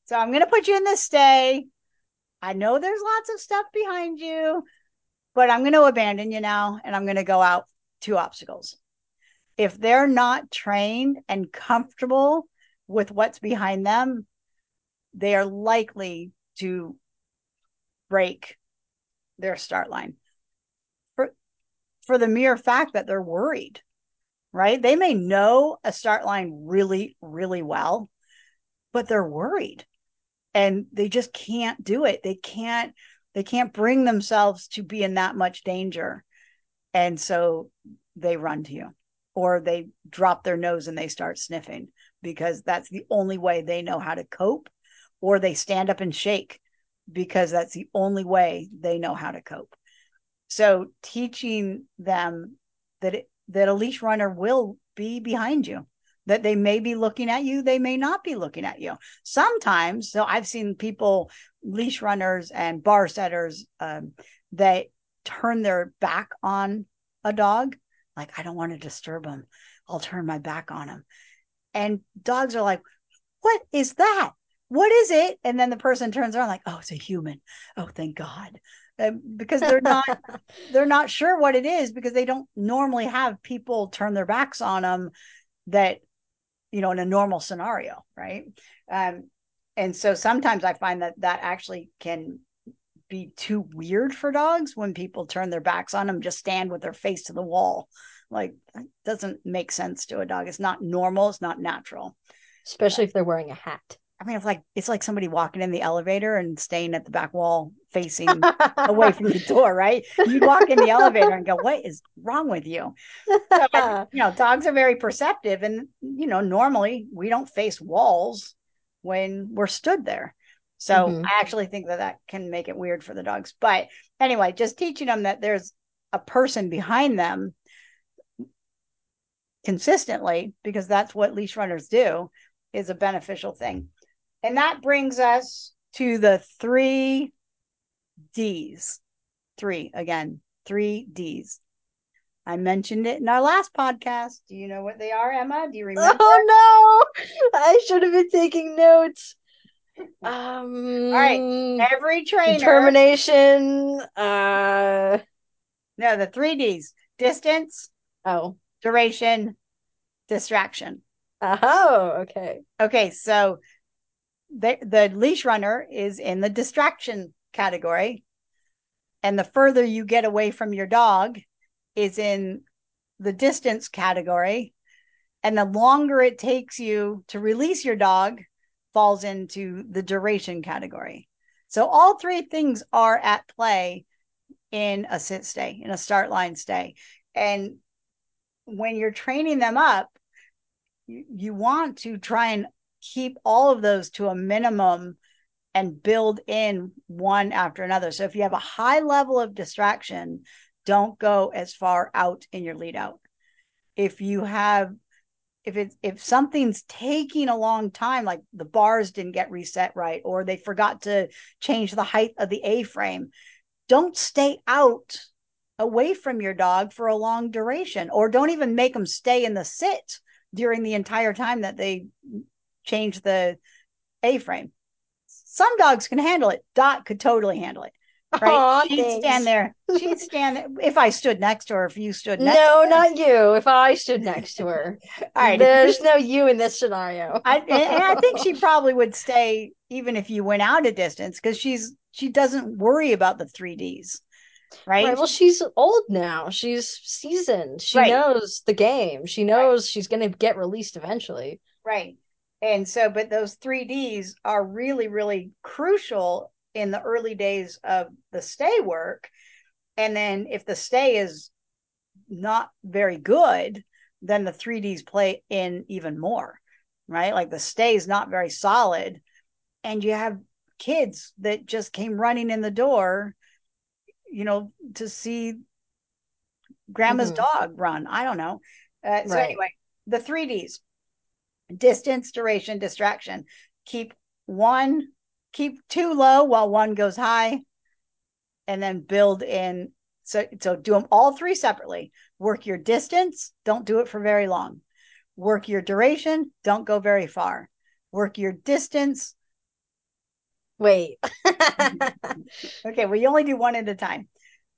[0.04, 1.66] So I'm going to put you in this stay.
[2.42, 4.64] I know there's lots of stuff behind you,
[5.34, 7.64] but I'm going to abandon you now and I'm going to go out
[8.00, 8.76] two obstacles.
[9.56, 12.48] If they're not trained and comfortable
[12.88, 14.26] with what's behind them,
[15.14, 16.96] they are likely to
[18.08, 18.56] break
[19.38, 20.14] their start line
[21.16, 21.34] for,
[22.06, 23.80] for the mere fact that they're worried,
[24.52, 24.80] right?
[24.80, 28.08] They may know a start line really, really well,
[28.92, 29.84] but they're worried
[30.54, 32.20] and they just can't do it.
[32.22, 32.94] They can't
[33.34, 36.22] they can't bring themselves to be in that much danger.
[36.92, 37.70] And so
[38.14, 38.90] they run to you
[39.34, 41.88] or they drop their nose and they start sniffing
[42.22, 44.68] because that's the only way they know how to cope
[45.22, 46.60] or they stand up and shake
[47.10, 49.74] because that's the only way they know how to cope.
[50.48, 52.58] So teaching them
[53.00, 55.86] that it, that a leash runner will be behind you
[56.26, 58.96] that they may be looking at you, they may not be looking at you.
[59.24, 61.30] Sometimes, so I've seen people,
[61.64, 64.12] leash runners and bar setters, um,
[64.52, 64.86] that
[65.24, 66.86] turn their back on
[67.24, 67.76] a dog.
[68.16, 69.46] Like, I don't want to disturb them.
[69.88, 71.04] I'll turn my back on them,
[71.74, 72.82] And dogs are like,
[73.40, 74.32] what is that?
[74.72, 75.38] What is it?
[75.44, 77.42] And then the person turns around like, oh, it's a human.
[77.76, 78.58] Oh, thank God.
[78.98, 80.06] Uh, because they're not
[80.72, 84.62] they're not sure what it is because they don't normally have people turn their backs
[84.62, 85.10] on them
[85.66, 85.98] that
[86.70, 88.44] you know in a normal scenario right
[88.90, 89.28] um,
[89.76, 92.38] and so sometimes i find that that actually can
[93.08, 96.82] be too weird for dogs when people turn their backs on them just stand with
[96.82, 97.88] their face to the wall
[98.30, 102.16] like it doesn't make sense to a dog it's not normal it's not natural
[102.66, 105.72] especially if they're wearing a hat I mean, it's like it's like somebody walking in
[105.72, 108.28] the elevator and staying at the back wall facing
[108.76, 110.06] away from the door, right?
[110.16, 112.94] You'd walk in the elevator and go, "What is wrong with you?"
[113.26, 118.54] So, you know, dogs are very perceptive, and you know, normally we don't face walls
[119.00, 120.36] when we're stood there.
[120.78, 121.26] So mm-hmm.
[121.26, 123.54] I actually think that that can make it weird for the dogs.
[123.58, 123.88] But
[124.20, 125.72] anyway, just teaching them that there's
[126.12, 127.54] a person behind them
[129.64, 132.30] consistently, because that's what leash runners do,
[132.72, 133.88] is a beneficial thing.
[134.42, 137.32] And that brings us to the three
[138.34, 139.00] D's.
[139.58, 141.60] Three, again, three D's.
[142.44, 144.40] I mentioned it in our last podcast.
[144.48, 145.68] Do you know what they are, Emma?
[145.70, 146.16] Do you remember?
[146.18, 147.24] Oh no,
[147.54, 149.36] I should have been taking notes.
[150.22, 154.00] Um, All right, every trainer determination.
[154.16, 155.18] Uh,
[155.98, 157.90] no, the three D's: distance,
[158.24, 159.56] oh, duration,
[160.28, 161.02] distraction.
[161.40, 162.62] Oh, okay.
[162.80, 163.58] Okay, so
[164.56, 168.24] the the leash runner is in the distraction category,
[169.22, 171.38] and the further you get away from your dog
[171.94, 172.62] is in
[173.18, 174.74] the distance category,
[175.42, 178.40] and the longer it takes you to release your dog
[178.92, 181.28] falls into the duration category.
[181.68, 184.04] So all three things are at play
[184.70, 186.94] in a sit stay, in a start line stay.
[187.34, 187.76] And
[188.64, 190.08] when you're training them up,
[191.06, 192.66] you, you want to try and
[193.02, 195.18] keep all of those to a minimum
[195.74, 198.10] and build in one after another.
[198.10, 200.44] So if you have a high level of distraction,
[200.86, 203.20] don't go as far out in your lead out.
[203.96, 204.92] If you have
[205.64, 210.20] if it's if something's taking a long time like the bars didn't get reset right
[210.24, 211.28] or they forgot to
[211.60, 213.30] change the height of the a frame
[213.88, 215.18] don't stay out
[215.78, 219.54] away from your dog for a long duration or don't even make them stay in
[219.54, 220.18] the sit
[220.54, 222.06] during the entire time that they
[222.84, 223.56] change the
[224.22, 224.72] a frame
[225.26, 227.92] some dogs can handle it dot could totally handle it
[228.40, 228.52] right?
[228.56, 229.74] Aw, She'd stand there.
[229.88, 230.66] She'd stand there.
[230.80, 232.88] If I stood next to her, if you stood next No, to her.
[232.88, 233.54] not you.
[233.54, 234.98] If I stood next to her,
[235.36, 235.58] All right.
[235.58, 237.40] There's no you in this scenario.
[237.44, 240.92] I, and, and I think she probably would stay even if you went out a
[240.92, 244.20] distance because she's she doesn't worry about the 3Ds,
[244.86, 245.02] Right.
[245.04, 245.16] right?
[245.16, 246.50] Well, she's old now.
[246.50, 247.80] She's seasoned.
[247.82, 248.10] She Right.
[248.10, 249.26] knows the game.
[249.26, 251.60] She knows she's going to get released eventually.
[251.84, 252.16] Right.
[252.62, 258.40] And so, but those 3Ds are really, really crucial in the early days of the
[258.40, 259.28] stay work.
[259.96, 261.50] And then if the stay is
[262.28, 263.84] not very good,
[264.22, 266.58] then the 3Ds play in even more,
[267.08, 267.34] right?
[267.34, 269.20] Like the stay is not very solid.
[269.84, 270.38] And you have
[270.78, 273.34] kids that just came running in the door,
[274.30, 275.54] you know, to see
[276.92, 277.36] grandma's Mhm.
[277.54, 278.06] dog run.
[278.06, 278.60] I don't know.
[279.04, 279.48] Uh, so, Right.
[279.50, 279.72] anyway,
[280.06, 280.80] the 3Ds
[281.76, 283.44] distance, duration, distraction.
[283.86, 284.14] Keep
[284.46, 285.08] one,
[285.52, 287.60] keep two low while one goes high,
[288.66, 289.92] and then build in.
[290.24, 292.12] So, so do them all three separately.
[292.38, 293.52] Work your distance.
[293.64, 294.80] Don't do it for very long.
[295.36, 296.52] Work your duration.
[296.62, 297.68] Don't go very far.
[298.12, 299.34] Work your distance.
[300.78, 301.18] Wait.
[302.84, 304.28] Okay, well, you only do one at a time.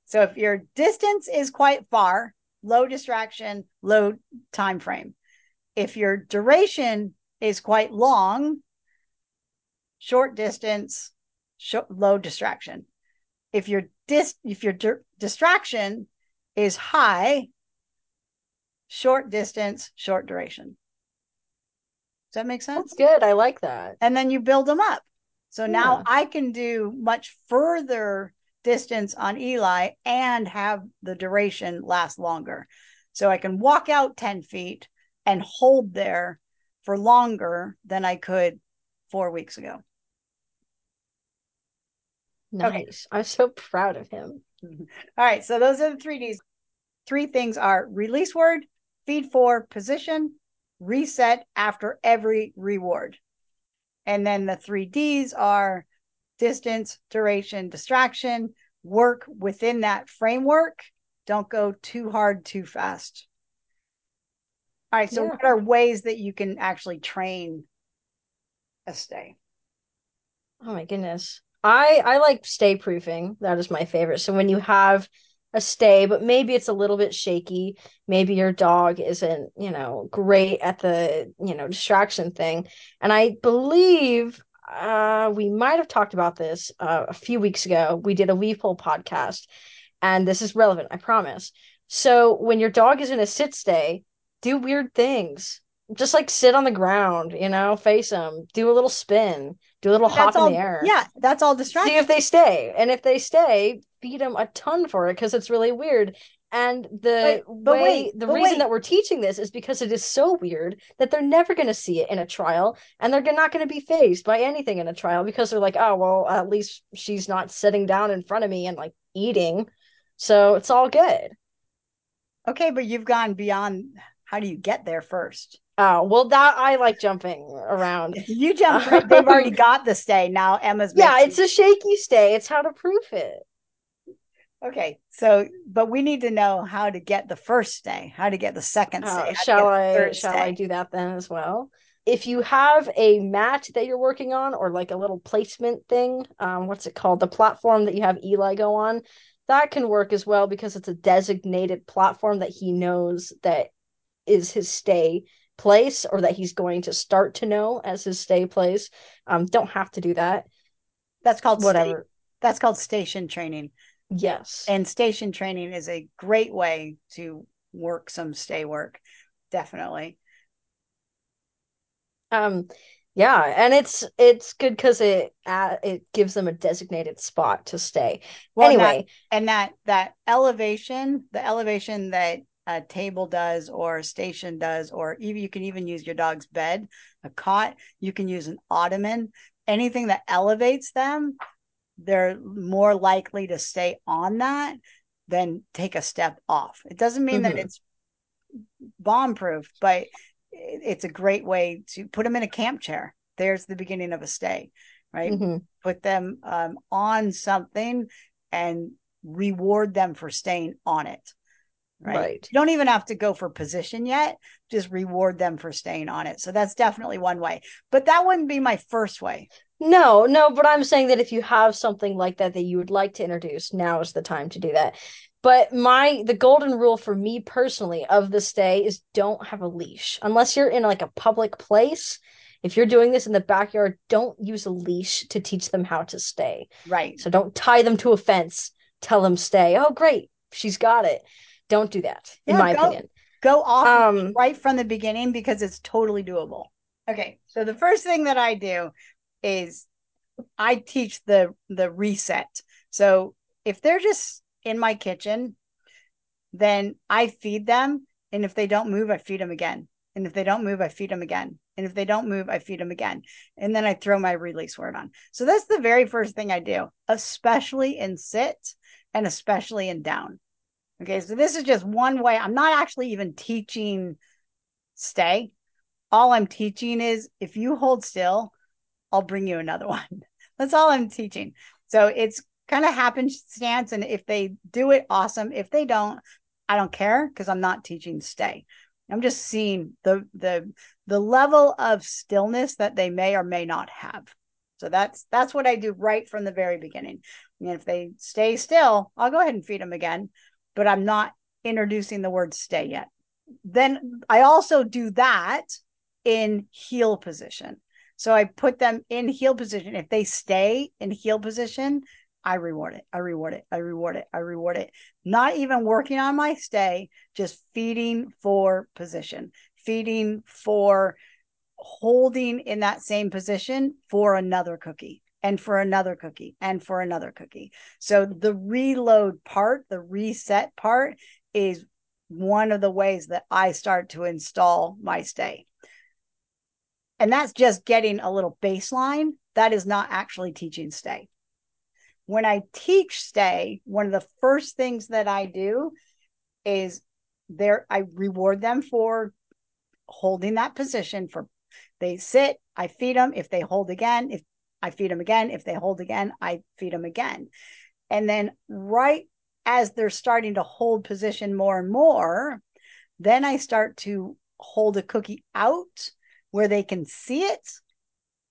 [0.07, 4.15] So if your distance is quite far, low distraction, low
[4.53, 5.15] time frame.
[5.77, 8.59] If your duration is quite long,
[9.99, 11.13] short distance,
[11.57, 12.87] short, low distraction.
[13.53, 16.09] If your dis if your di- distraction
[16.57, 17.49] is high,
[18.89, 20.77] short distance, short duration.
[22.33, 22.95] Does that make sense?
[22.97, 23.23] That's good.
[23.23, 23.97] I like that.
[24.01, 25.03] and then you build them up.
[25.51, 28.35] So now I can do much further
[28.65, 32.67] distance on Eli and have the duration last longer.
[33.13, 34.89] So I can walk out 10 feet
[35.27, 36.39] and hold there
[36.83, 38.61] for longer than I could
[39.11, 39.81] four weeks ago.
[42.53, 43.07] Nice.
[43.11, 44.43] I'm so proud of him.
[44.65, 44.85] Mm-hmm.
[45.19, 45.45] All right.
[45.45, 46.39] So those are the three Ds.
[47.07, 48.65] Three things are release word,
[49.07, 50.35] feed for, position,
[50.81, 53.19] reset after every reward.
[54.07, 55.85] And then the three Ds are
[56.39, 58.55] distance, duration, distraction.
[58.83, 60.81] Work within that framework.
[61.27, 63.27] Don't go too hard, too fast.
[64.95, 65.13] All right.
[65.13, 65.31] So, Yeah.
[65.31, 67.65] what are ways that you can actually train
[68.87, 69.35] a stay?
[70.65, 71.41] Oh my goodness.
[71.65, 73.37] I I like stay proofing.
[73.41, 74.21] That is my favorite.
[74.21, 75.09] So when you have
[75.53, 77.77] a stay, but maybe it's a little bit shaky,
[78.07, 82.69] maybe your dog isn't, you know, great at the, you know, distraction thing.
[83.01, 84.41] And I believe
[84.73, 88.01] uh we might have talked about this uh, a few weeks ago.
[88.05, 89.49] We did a Weave Pole podcast,
[90.01, 91.51] and this is relevant, I promise.
[91.89, 94.05] So when your dog is in a sit stay,
[94.45, 95.61] do weird things.
[95.95, 99.91] Just like sit on the ground, you know, face them, do a little spin, do
[99.91, 101.93] a little That's hop in the air Yeah, that's all distracting.
[101.95, 102.73] see if they stay.
[102.77, 106.17] And if they stay, feed them a ton for it because it's really weird.
[106.53, 108.59] And the But- but way, wait, the reason wait.
[108.61, 111.75] that we're teaching this is because it is so weird that they're never going to
[111.75, 114.89] see it in a trial and they're not going to be phased by anything in
[114.89, 118.45] a trial because they're like, oh, well, at least she's not sitting down in front
[118.45, 119.69] of me and like eating.
[120.17, 121.33] So it's all good.
[122.49, 123.99] Okay, but you've gone beyond.
[124.35, 125.61] How do you get there first?
[125.79, 128.17] Oh, well, that I like jumping around.
[128.27, 129.09] You right.
[129.09, 130.29] They've already got the stay.
[130.29, 130.93] Now Emma's.
[130.97, 132.35] Yeah, it's a shaky stay.
[132.35, 133.47] It's how to proof it.
[134.67, 138.37] Okay, so but we need to know how to get the first stay, how to
[138.37, 139.13] get the second stay.
[139.13, 140.41] Oh, how to shall I shall stay.
[140.41, 141.71] I do that then as well?
[142.05, 146.27] If you have a mat that you're working on or like a little placement thing,
[146.41, 147.21] um, what's it called?
[147.21, 149.03] The platform that you have Eli go on,
[149.47, 153.69] that can work as well because it's a designated platform that he knows that
[154.27, 155.25] is his stay
[155.57, 158.91] place or that he's going to start to know as his stay place.
[159.27, 160.47] Um, don't have to do that.
[161.23, 162.07] That's called sta- Whatever.
[162.41, 163.71] that's called station training.
[164.11, 164.67] Yes.
[164.69, 169.01] And station training is a great way to work some stay work.
[169.51, 170.19] Definitely.
[172.31, 172.69] Um,
[173.15, 177.79] yeah, and it's it's good because it uh, it gives them a designated spot to
[177.79, 178.21] stay.
[178.57, 183.99] Well, and that- anyway, and that that elevation, the elevation that a table does or
[183.99, 186.89] a station does, or even you can even use your dog's bed,
[187.23, 187.77] a cot.
[188.01, 189.33] You can use an ottoman.
[189.67, 191.37] Anything that elevates them,
[191.99, 194.77] they're more likely to stay on that
[195.29, 196.83] than take a step off.
[196.87, 197.59] It doesn't mean that Mhm.
[197.59, 197.81] it's
[198.99, 200.07] bomb proof, but
[200.53, 203.15] it's a great way to put them in a camp chair.
[203.37, 204.71] There's the beginning of a stay,
[205.13, 205.37] right?
[205.37, 205.67] mhm.
[205.83, 208.07] put them um, on something
[208.51, 208.93] and
[209.23, 211.21] reward them for staying on it.
[212.01, 212.17] Right?
[212.17, 212.49] Right.
[212.53, 214.37] You don't even have to go for position yet.
[214.71, 216.41] Just reward them for staying on it.
[216.41, 217.63] So that's definitely one way.
[217.91, 219.49] But that wouldn't be my first way.
[219.81, 222.91] No, no, but I'm saying that if you have something like that that you would
[222.91, 224.97] like to introduce, now is the time to do that.
[225.43, 229.69] But my the golden rule for me personally of the stay is don't have a
[229.69, 232.19] leash unless you're in like a public place.
[232.63, 236.05] If you're doing this in the backyard, don't use a leash to teach them how
[236.05, 236.69] to stay.
[236.89, 237.21] Right.
[237.21, 238.71] So don't tie them to a fence,
[239.03, 239.77] tell them stay.
[239.77, 241.21] Oh, great, she's got it.
[241.69, 243.09] Don't do that, in my go opinion.
[243.41, 246.67] go off Um, right from the beginning because it's totally doable.
[247.09, 248.91] Okay, so the first thing that I do
[249.43, 249.87] is
[250.59, 252.63] I teach the the reset.
[252.91, 253.35] So
[253.65, 255.57] if they're just in my kitchen,
[256.53, 259.89] then I feed them, and if they don't move, I feed them again.
[260.17, 261.59] And if they don't move, I feed them again.
[261.77, 263.23] And if they don't move, I feed them again.
[263.57, 265.11] And then I throw my release word on.
[265.33, 268.57] So that's the very first thing I do, especially in sit
[269.13, 270.39] and especially in down.
[271.05, 272.35] Okay, so this is just one way.
[272.35, 274.17] I'm not actually even teaching
[274.95, 275.51] stay.
[276.11, 278.53] All I'm teaching is if you hold still,
[279.13, 280.23] I'll bring you another one.
[280.59, 281.53] That's all I'm teaching.
[281.89, 283.93] So it's kind of happenstance.
[283.93, 285.53] And if they do it, awesome.
[285.53, 286.21] If they don't,
[286.71, 288.65] I don't care because I'm not teaching stay.
[289.11, 290.73] I'm just seeing the the
[291.07, 294.25] the level of stillness that they may or may not have.
[294.79, 297.21] So that's that's what I do right from the very beginning.
[297.61, 300.31] And if they stay still, I'll go ahead and feed them again,
[300.75, 301.33] but I'm not
[301.65, 303.09] introducing the word stay yet.
[303.65, 305.65] Then I also do that
[306.25, 307.81] in heel position.
[308.17, 309.97] So I put them in heel position.
[309.97, 312.03] If they stay in heel position,
[312.45, 313.05] I reward it.
[313.13, 313.65] I reward it.
[313.73, 314.27] I reward it.
[314.33, 314.91] I reward it.
[315.25, 319.53] Not even working on my stay, just feeding for position,
[319.85, 321.17] feeding for
[321.77, 327.31] holding in that same position for another cookie and for another cookie and for another
[327.31, 327.71] cookie.
[327.99, 331.19] So the reload part, the reset part
[331.53, 331.85] is
[332.29, 335.67] one of the ways that I start to install my stay.
[337.21, 339.33] And that's just getting a little baseline.
[339.55, 341.29] That is not actually teaching stay.
[342.25, 345.93] When I teach stay, one of the first things that I do
[346.65, 347.03] is
[347.51, 349.35] there I reward them for
[350.09, 351.47] holding that position for
[352.01, 353.33] they sit, I feed them.
[353.35, 354.43] If they hold again, if
[354.85, 357.49] I feed them again, if they hold again, I feed them again.
[358.11, 359.25] And then right
[359.65, 362.61] as they're starting to hold position more and more,
[363.19, 366.11] then I start to hold a cookie out
[366.51, 367.67] where they can see it.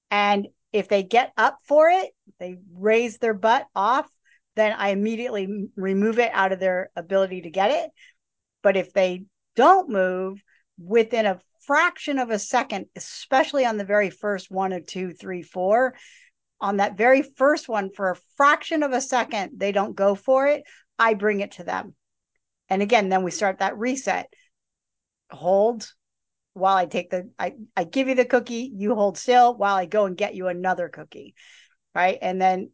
[0.09, 2.09] And if they get up for it,
[2.39, 4.09] they raise their butt off,
[4.55, 7.91] then I immediately remove it out of their ability to get it.
[8.63, 9.25] But if they
[9.55, 10.41] don't move
[10.79, 15.43] within a fraction of a second, especially on the very first one or two, three,
[15.43, 15.93] four,
[16.63, 20.47] on that very first one, for a fraction of a second, they don't go for
[20.47, 20.63] it,
[20.97, 21.93] I bring it to them.
[22.69, 24.31] And again, then we start that reset.
[25.29, 25.91] Hold,
[26.53, 29.85] while I take the I, I give you the cookie, you hold still while I
[29.85, 31.35] go and get you another cookie.
[31.93, 32.17] Right.
[32.21, 32.71] And then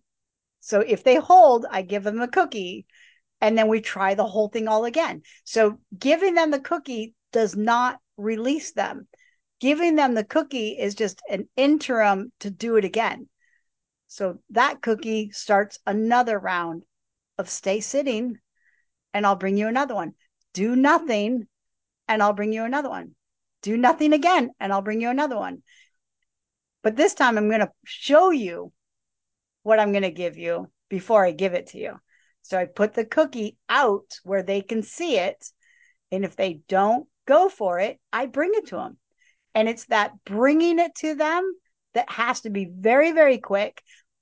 [0.59, 2.85] so if they hold, I give them a cookie
[3.41, 5.23] and then we try the whole thing all again.
[5.45, 9.07] So giving them the cookie does not release them.
[9.59, 13.27] Giving them the cookie is just an interim to do it again.
[14.09, 16.83] So that cookie starts another round
[17.37, 18.37] of stay sitting
[19.13, 20.13] and I'll bring you another one.
[20.53, 21.47] Do nothing
[22.09, 23.15] and I'll bring you another one
[23.61, 25.63] do nothing again and I'll bring you another one.
[26.81, 28.71] But this time I'm going to show you
[29.63, 31.99] what I'm going to give you before I give it to you.
[32.41, 35.45] So I put the cookie out where they can see it.
[36.11, 38.97] And if they don't go for it, I bring it to them.
[39.53, 41.53] And it's that bringing it to them
[41.93, 43.81] that has to be very, very quick,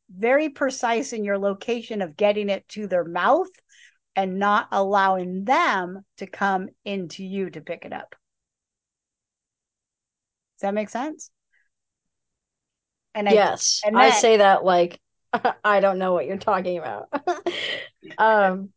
[0.10, 3.50] very precise in your location of getting it to their mouth
[4.16, 8.16] and not allowing them to come into you to pick it up.
[10.56, 11.30] Does that make sense?
[13.14, 15.00] And I yes, and I then say that like
[15.64, 17.10] I don't know what you're talking about.
[18.18, 18.70] um,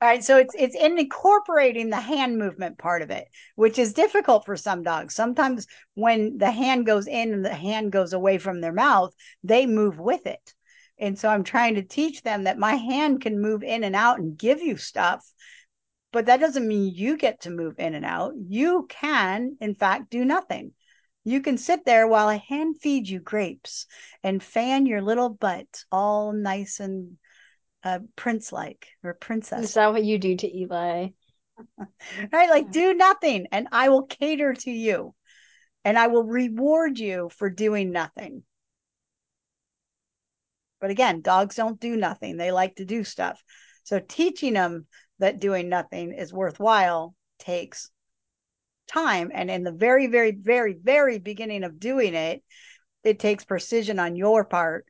[0.00, 3.26] all right, so it's it's in incorporating the hand movement part of it,
[3.56, 5.12] which is difficult for some dogs.
[5.12, 9.66] Sometimes when the hand goes in and the hand goes away from their mouth, they
[9.66, 10.54] move with it.
[11.00, 14.20] And so I'm trying to teach them that my hand can move in and out
[14.20, 15.28] and give you stuff,
[16.12, 18.34] but that doesn't mean you get to move in and out.
[18.36, 20.74] You can, in fact, do nothing.
[21.24, 23.86] You can sit there while I hand feed you grapes
[24.22, 27.18] and fan your little butt all nice and
[27.88, 29.64] uh, prince like or princess.
[29.64, 31.08] is that what you do to Eli?
[32.32, 32.50] right?
[32.50, 35.14] Like, do nothing and I will cater to you
[35.84, 38.42] and I will reward you for doing nothing.
[40.80, 43.42] But again, dogs don't do nothing, they like to do stuff.
[43.84, 44.86] So, teaching them
[45.18, 47.90] that doing nothing is worthwhile takes
[48.86, 49.30] time.
[49.34, 52.42] And in the very, very, very, very beginning of doing it,
[53.02, 54.86] it takes precision on your part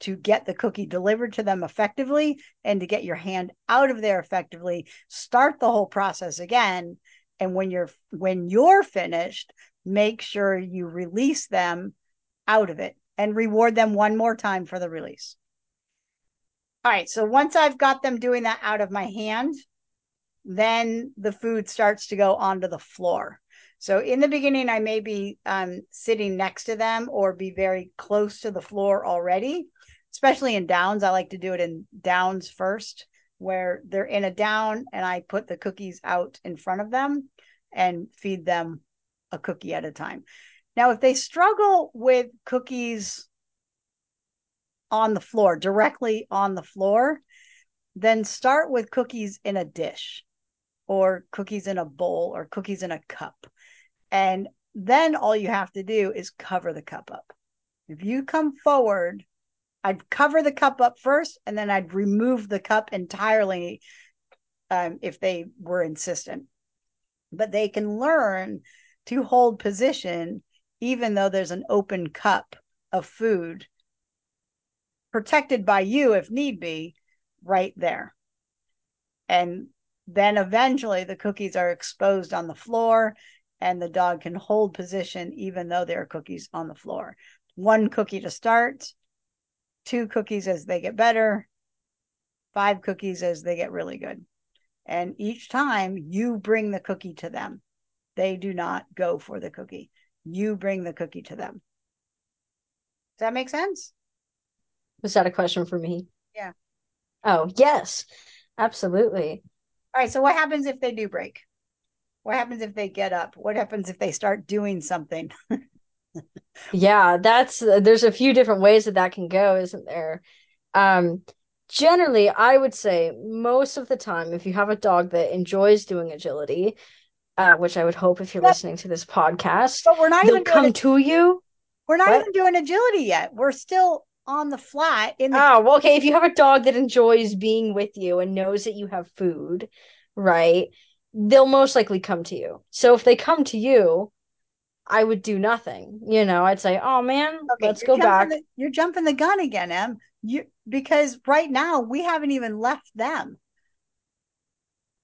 [0.00, 4.00] to get the cookie delivered to them effectively and to get your hand out of
[4.00, 4.86] there effectively.
[5.08, 6.96] Start the whole process again.
[7.40, 9.52] And when you're when you're finished
[9.84, 11.94] make sure you release them
[12.46, 15.36] out of it and reward them one more time for the release.
[16.84, 17.08] All right.
[17.08, 19.54] So once i've got them doing that out of my hand
[20.44, 23.40] then the food starts to go onto the floor.
[23.78, 27.90] So in the beginning i may be um, sitting next to them or be very
[27.96, 29.68] close to the floor already
[30.12, 31.02] especially in downs.
[31.02, 33.06] I like to do it in downs first,
[33.38, 37.28] where they're in a down and I put the cookies out in front of them
[37.72, 38.80] and feed them
[39.30, 40.24] a cookie at a time.
[40.76, 43.28] Now, if they struggle with cookies
[44.90, 47.20] on the floor, directly on the floor,
[47.94, 50.24] then start with cookies in a dish
[50.86, 53.46] or cookies in a bowl or cookies in a cup.
[54.10, 57.32] And then all you have to do is cover the cup up.
[57.88, 59.24] If you come forward
[59.84, 63.80] I'd cover the cup up first and then I'd remove the cup entirely
[64.70, 66.44] um, if they were insistent.
[67.32, 68.62] But they can learn
[69.06, 70.42] to hold position
[70.80, 72.56] even though there's an open cup
[72.92, 73.66] of food
[75.12, 76.94] protected by you if need be
[77.42, 78.14] right there.
[79.28, 79.68] And
[80.06, 83.14] then eventually the cookies are exposed on the floor
[83.60, 87.16] and the dog can hold position even though there are cookies on the floor.
[87.54, 88.84] One cookie to start,
[89.88, 91.48] two cookies as they get better,
[92.52, 94.22] five cookies as they get really good.
[94.84, 97.62] And each time you bring the cookie to them,
[98.14, 99.90] they do not go for the cookie.
[100.24, 101.62] You bring the cookie to them.
[103.16, 103.94] Does that make sense?
[105.02, 106.06] Was that a question for me?
[106.34, 106.52] Yeah.
[107.24, 108.04] Oh, yes,
[108.58, 109.42] absolutely.
[109.94, 110.12] All right.
[110.12, 111.40] So, what happens if they do break?
[112.24, 113.36] What happens if they get up?
[113.36, 115.30] What happens if they start doing something?
[116.72, 120.22] yeah, that's there's a few different ways that that can go, isn't there?
[120.74, 121.22] Um,
[121.68, 125.84] generally, I would say most of the time, if you have a dog that enjoys
[125.84, 126.76] doing agility,
[127.36, 128.50] uh, which I would hope if you're yep.
[128.50, 131.42] listening to this podcast, but we're not even come to you.
[131.86, 132.20] We're not what?
[132.20, 133.34] even doing agility yet.
[133.34, 135.96] We're still on the flat in the Oh, well, okay.
[135.96, 139.10] If you have a dog that enjoys being with you and knows that you have
[139.16, 139.68] food,
[140.14, 140.68] right?
[141.14, 142.62] They'll most likely come to you.
[142.70, 144.12] So if they come to you,
[144.88, 146.00] I would do nothing.
[146.06, 149.40] You know, I'd say, "Oh man, okay, let's go back." The, you're jumping the gun
[149.40, 149.98] again, Em.
[150.22, 153.38] You because right now we haven't even left them.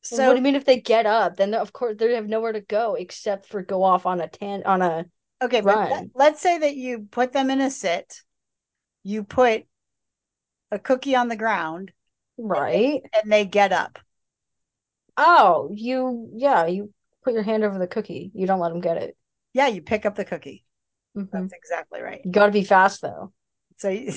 [0.03, 1.37] So what do you mean if they get up?
[1.37, 4.62] Then of course they have nowhere to go except for go off on a tan
[4.64, 5.07] on a
[5.43, 5.61] okay.
[5.61, 5.89] Run.
[5.89, 8.22] But let's say that you put them in a sit.
[9.03, 9.64] You put
[10.70, 11.93] a cookie on the ground,
[12.37, 13.03] right?
[13.03, 13.99] And they, and they get up.
[15.16, 18.30] Oh, you yeah, you put your hand over the cookie.
[18.35, 19.16] You don't let them get it.
[19.55, 20.65] Yeah, you pick up the cookie.
[21.17, 21.29] Mm-hmm.
[21.33, 22.21] That's exactly right.
[22.25, 23.33] You got to be fast though.
[23.79, 24.13] So you,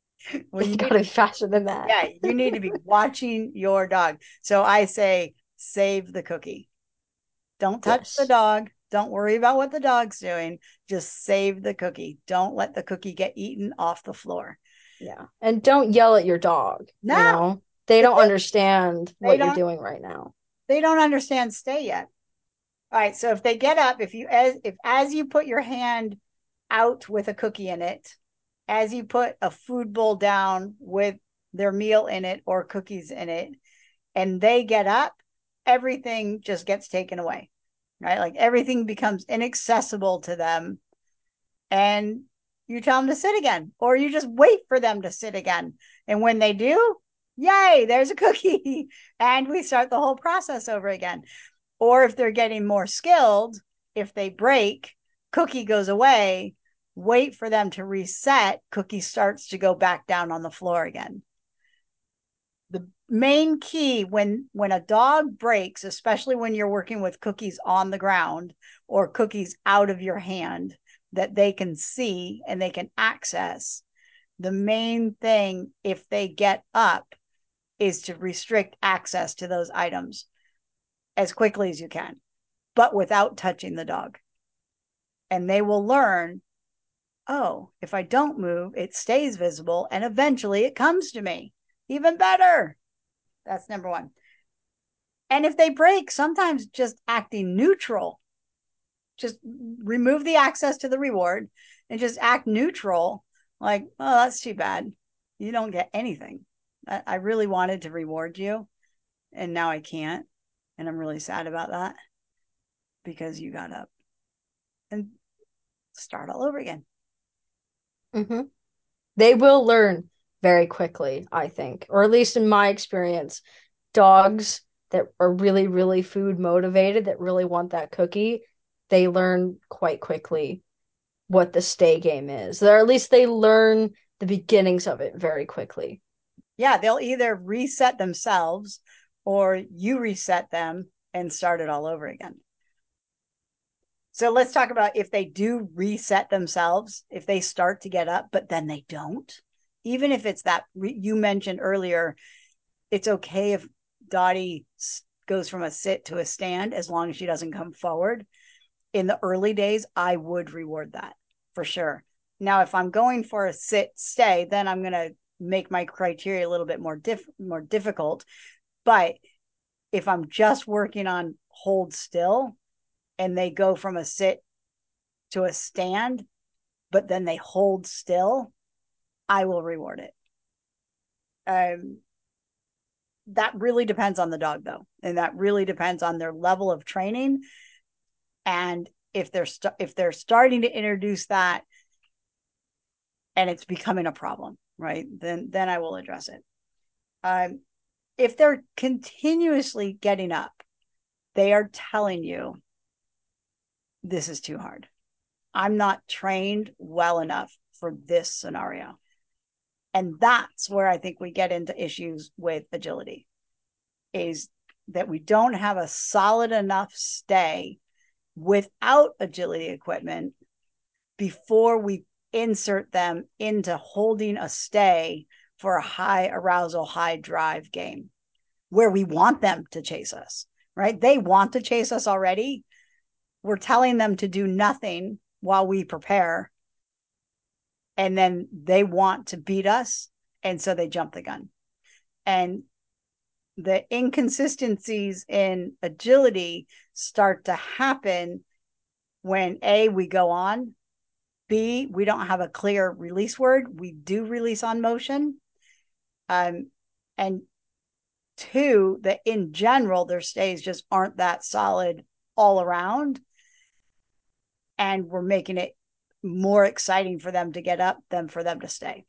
[0.50, 1.88] well, you, you got to be faster than that.
[1.88, 4.20] Yeah, you need to be watching your dog.
[4.42, 6.68] So I say save the cookie.
[7.60, 8.16] Don't touch yes.
[8.16, 8.70] the dog.
[8.90, 10.60] Don't worry about what the dog's doing.
[10.88, 12.18] Just save the cookie.
[12.26, 14.58] Don't let the cookie get eaten off the floor.
[15.00, 15.26] Yeah.
[15.40, 16.88] And don't yell at your dog.
[17.02, 17.16] No.
[17.16, 17.62] You know?
[17.86, 20.34] They don't understand they what don't, you're doing right now.
[20.68, 22.08] They don't understand stay yet.
[22.90, 23.14] All right.
[23.14, 26.16] So if they get up, if you as if as you put your hand
[26.70, 28.08] out with a cookie in it,
[28.66, 31.16] as you put a food bowl down with
[31.52, 33.50] their meal in it or cookies in it,
[34.14, 35.14] and they get up,
[35.66, 37.50] everything just gets taken away.
[38.00, 38.18] Right?
[38.18, 40.78] Like everything becomes inaccessible to them.
[41.70, 42.22] And
[42.68, 45.74] you tell them to sit again, or you just wait for them to sit again.
[46.06, 46.96] And when they do,
[47.36, 48.88] yay, there's a cookie.
[49.20, 51.22] and we start the whole process over again.
[51.78, 53.56] Or if they're getting more skilled,
[53.94, 54.94] if they break,
[55.32, 56.54] cookie goes away,
[56.94, 61.22] wait for them to reset, cookie starts to go back down on the floor again.
[62.70, 67.90] The main key when when a dog breaks, especially when you're working with cookies on
[67.90, 68.52] the ground
[68.86, 70.76] or cookies out of your hand
[71.12, 73.82] that they can see and they can access,
[74.38, 77.14] the main thing if they get up
[77.78, 80.26] is to restrict access to those items
[81.18, 82.16] as quickly as you can,
[82.74, 84.18] but without touching the dog.
[85.30, 86.40] And they will learn
[87.28, 91.52] oh, if I don't move, it stays visible and eventually it comes to me.
[91.88, 92.76] Even better.
[93.44, 94.10] That's number one.
[95.30, 98.18] And if they break, sometimes just acting neutral,
[99.18, 101.50] just remove the access to the reward
[101.90, 103.24] and just act neutral.
[103.60, 104.90] Like, oh, that's too bad.
[105.38, 106.46] You don't get anything.
[106.86, 108.66] I, really wanted to reward you
[109.34, 110.24] and now I can't.
[110.78, 111.96] And I'm really sad about that
[113.04, 113.88] because you got up
[114.90, 115.08] and
[115.92, 116.84] start all over again.
[118.12, 118.42] hmm
[119.16, 120.10] They will learn
[120.42, 123.42] very quickly, I think, or at least in my experience,
[123.94, 128.42] dogs that are really, really food motivated, that really want that cookie,
[128.90, 130.62] they learn quite quickly
[131.28, 132.62] what the stay game is.
[132.62, 136.00] Or at least they learn the beginnings of it very quickly.
[136.56, 138.80] Yeah, they'll either reset themselves
[139.28, 142.34] or you reset them and start it all over again.
[144.12, 148.28] So let's talk about if they do reset themselves, if they start to get up,
[148.32, 149.30] but then they don't.
[149.84, 152.16] Even if it's that you mentioned earlier,
[152.90, 153.68] it's okay if
[154.08, 154.64] Dottie
[155.26, 158.24] goes from a sit to a stand as long as she doesn't come forward.
[158.94, 161.12] In the early days, I would reward that
[161.54, 162.02] for sure.
[162.40, 166.48] Now, if I'm going for a sit stay, then I'm going to make my criteria
[166.48, 168.24] a little bit more diff more difficult.
[168.88, 169.16] But
[169.92, 172.56] if I'm just working on hold still
[173.18, 174.42] and they go from a sit
[175.32, 176.24] to a stand,
[176.90, 178.50] but then they hold still,
[179.28, 180.14] I will reward it.
[181.46, 181.98] Um,
[183.26, 186.86] that really depends on the dog though and that really depends on their level of
[186.86, 187.42] training
[188.46, 191.62] and if they're st- if they're starting to introduce that
[193.36, 196.42] and it's becoming a problem right then then i will address it
[197.22, 197.60] um,
[198.18, 200.52] if they're continuously getting up
[201.34, 202.56] they are telling you
[204.02, 204.88] this is too hard.
[205.54, 208.98] I'm not trained well enough for this scenario.
[209.94, 213.26] And that's where i think we get into issues with agility
[214.12, 214.48] is
[214.88, 217.78] that we don't have a solid enough stay
[218.36, 220.34] without agility equipment
[221.16, 225.26] before we insert them into holding a stay
[225.58, 228.10] for a high arousal, high drive game
[228.70, 231.00] where we want them to chase us, right?
[231.00, 232.64] They want to chase us already.
[233.42, 236.50] We're telling them to do nothing while we prepare.
[237.96, 240.08] And then they want to beat us.
[240.42, 241.48] And so they jump the gun.
[242.26, 242.62] And
[243.56, 248.44] the inconsistencies in agility start to happen
[249.22, 250.74] when A, we go on,
[251.48, 253.80] B, we don't have a clear release word.
[253.80, 255.40] We do release on motion.
[256.28, 256.70] Um,
[257.16, 257.42] and
[258.36, 262.04] two, that in general, their stays just aren't that solid
[262.36, 263.20] all around.
[264.78, 265.76] And we're making it
[266.22, 269.04] more exciting for them to get up than for them to stay.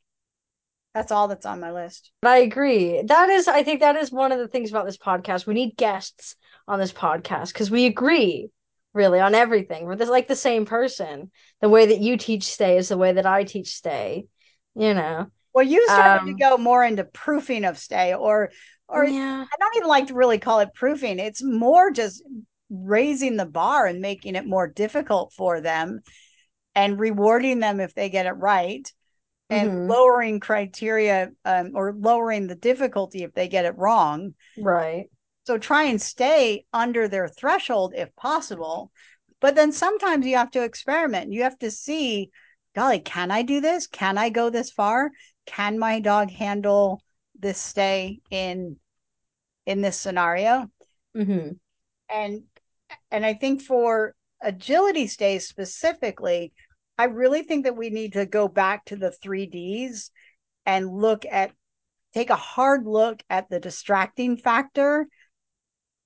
[0.94, 2.10] That's all that's on my list.
[2.22, 3.02] I agree.
[3.02, 5.46] That is, I think that is one of the things about this podcast.
[5.46, 6.34] We need guests
[6.66, 8.50] on this podcast because we agree
[8.92, 9.84] really on everything.
[9.84, 11.30] We're like the same person.
[11.60, 14.24] The way that you teach stay is the way that I teach stay,
[14.74, 15.28] you know.
[15.54, 18.50] Well, you started to Um, go more into proofing of stay, or
[18.88, 19.46] or yeah.
[19.52, 21.18] I don't even like to really call it proofing.
[21.18, 22.22] It's more just
[22.70, 26.00] raising the bar and making it more difficult for them
[26.74, 28.90] and rewarding them if they get it right
[29.50, 34.34] and hmm lowering criteria um, or lowering the difficulty if they get it wrong.
[34.56, 35.10] Right.
[35.46, 38.90] So try and stay under their threshold if possible.
[39.40, 41.32] But then sometimes you have to experiment.
[41.32, 42.30] You have to see,
[42.74, 43.86] golly, can I do this?
[43.86, 45.10] Can I go this far?
[45.50, 47.02] Can my dog handle
[47.38, 48.76] this stay in
[49.66, 50.70] in this scenario?
[51.12, 51.50] hmm
[52.08, 52.44] And
[53.10, 56.52] and I think for agility stays specifically,
[56.96, 60.10] I really think that we need to go back to the 3Ds
[60.66, 61.50] and look at
[62.14, 65.08] take a hard look at the distracting factor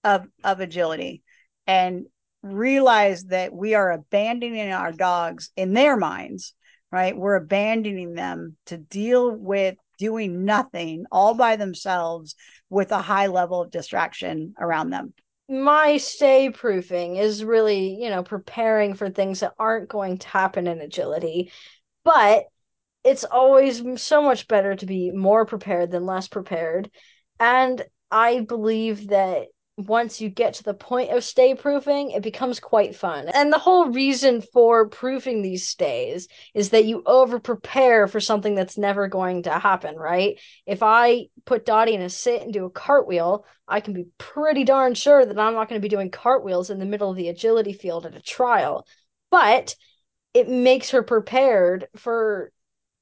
[0.05, 1.23] of of agility
[1.67, 2.07] and
[2.43, 6.55] realize that we are abandoning our dogs in their minds
[6.95, 12.35] right we're abandoning them to deal with doing nothing all by themselves
[12.71, 15.13] with a high level of distraction around them
[15.49, 20.67] My stay proofing is really, you know, preparing for things that aren't going to happen
[20.67, 21.53] in agility,
[22.03, 22.45] but
[23.05, 26.91] it's always so much better to be more prepared than less prepared.
[27.39, 32.61] And I believe that once you get to the point of stay proofing, it becomes
[32.61, 33.29] quite fun.
[33.29, 38.55] And the whole reason for proofing these stays is that you over prepare for something
[38.55, 40.39] that's never going to happen, right?
[40.65, 44.63] If I put Dottie in a sit and do a cartwheel, I can be pretty
[44.63, 47.29] darn sure that I'm not going to be doing cartwheels in the middle of the
[47.29, 48.87] agility field at a trial.
[49.31, 49.75] But
[50.35, 52.53] it makes her prepared for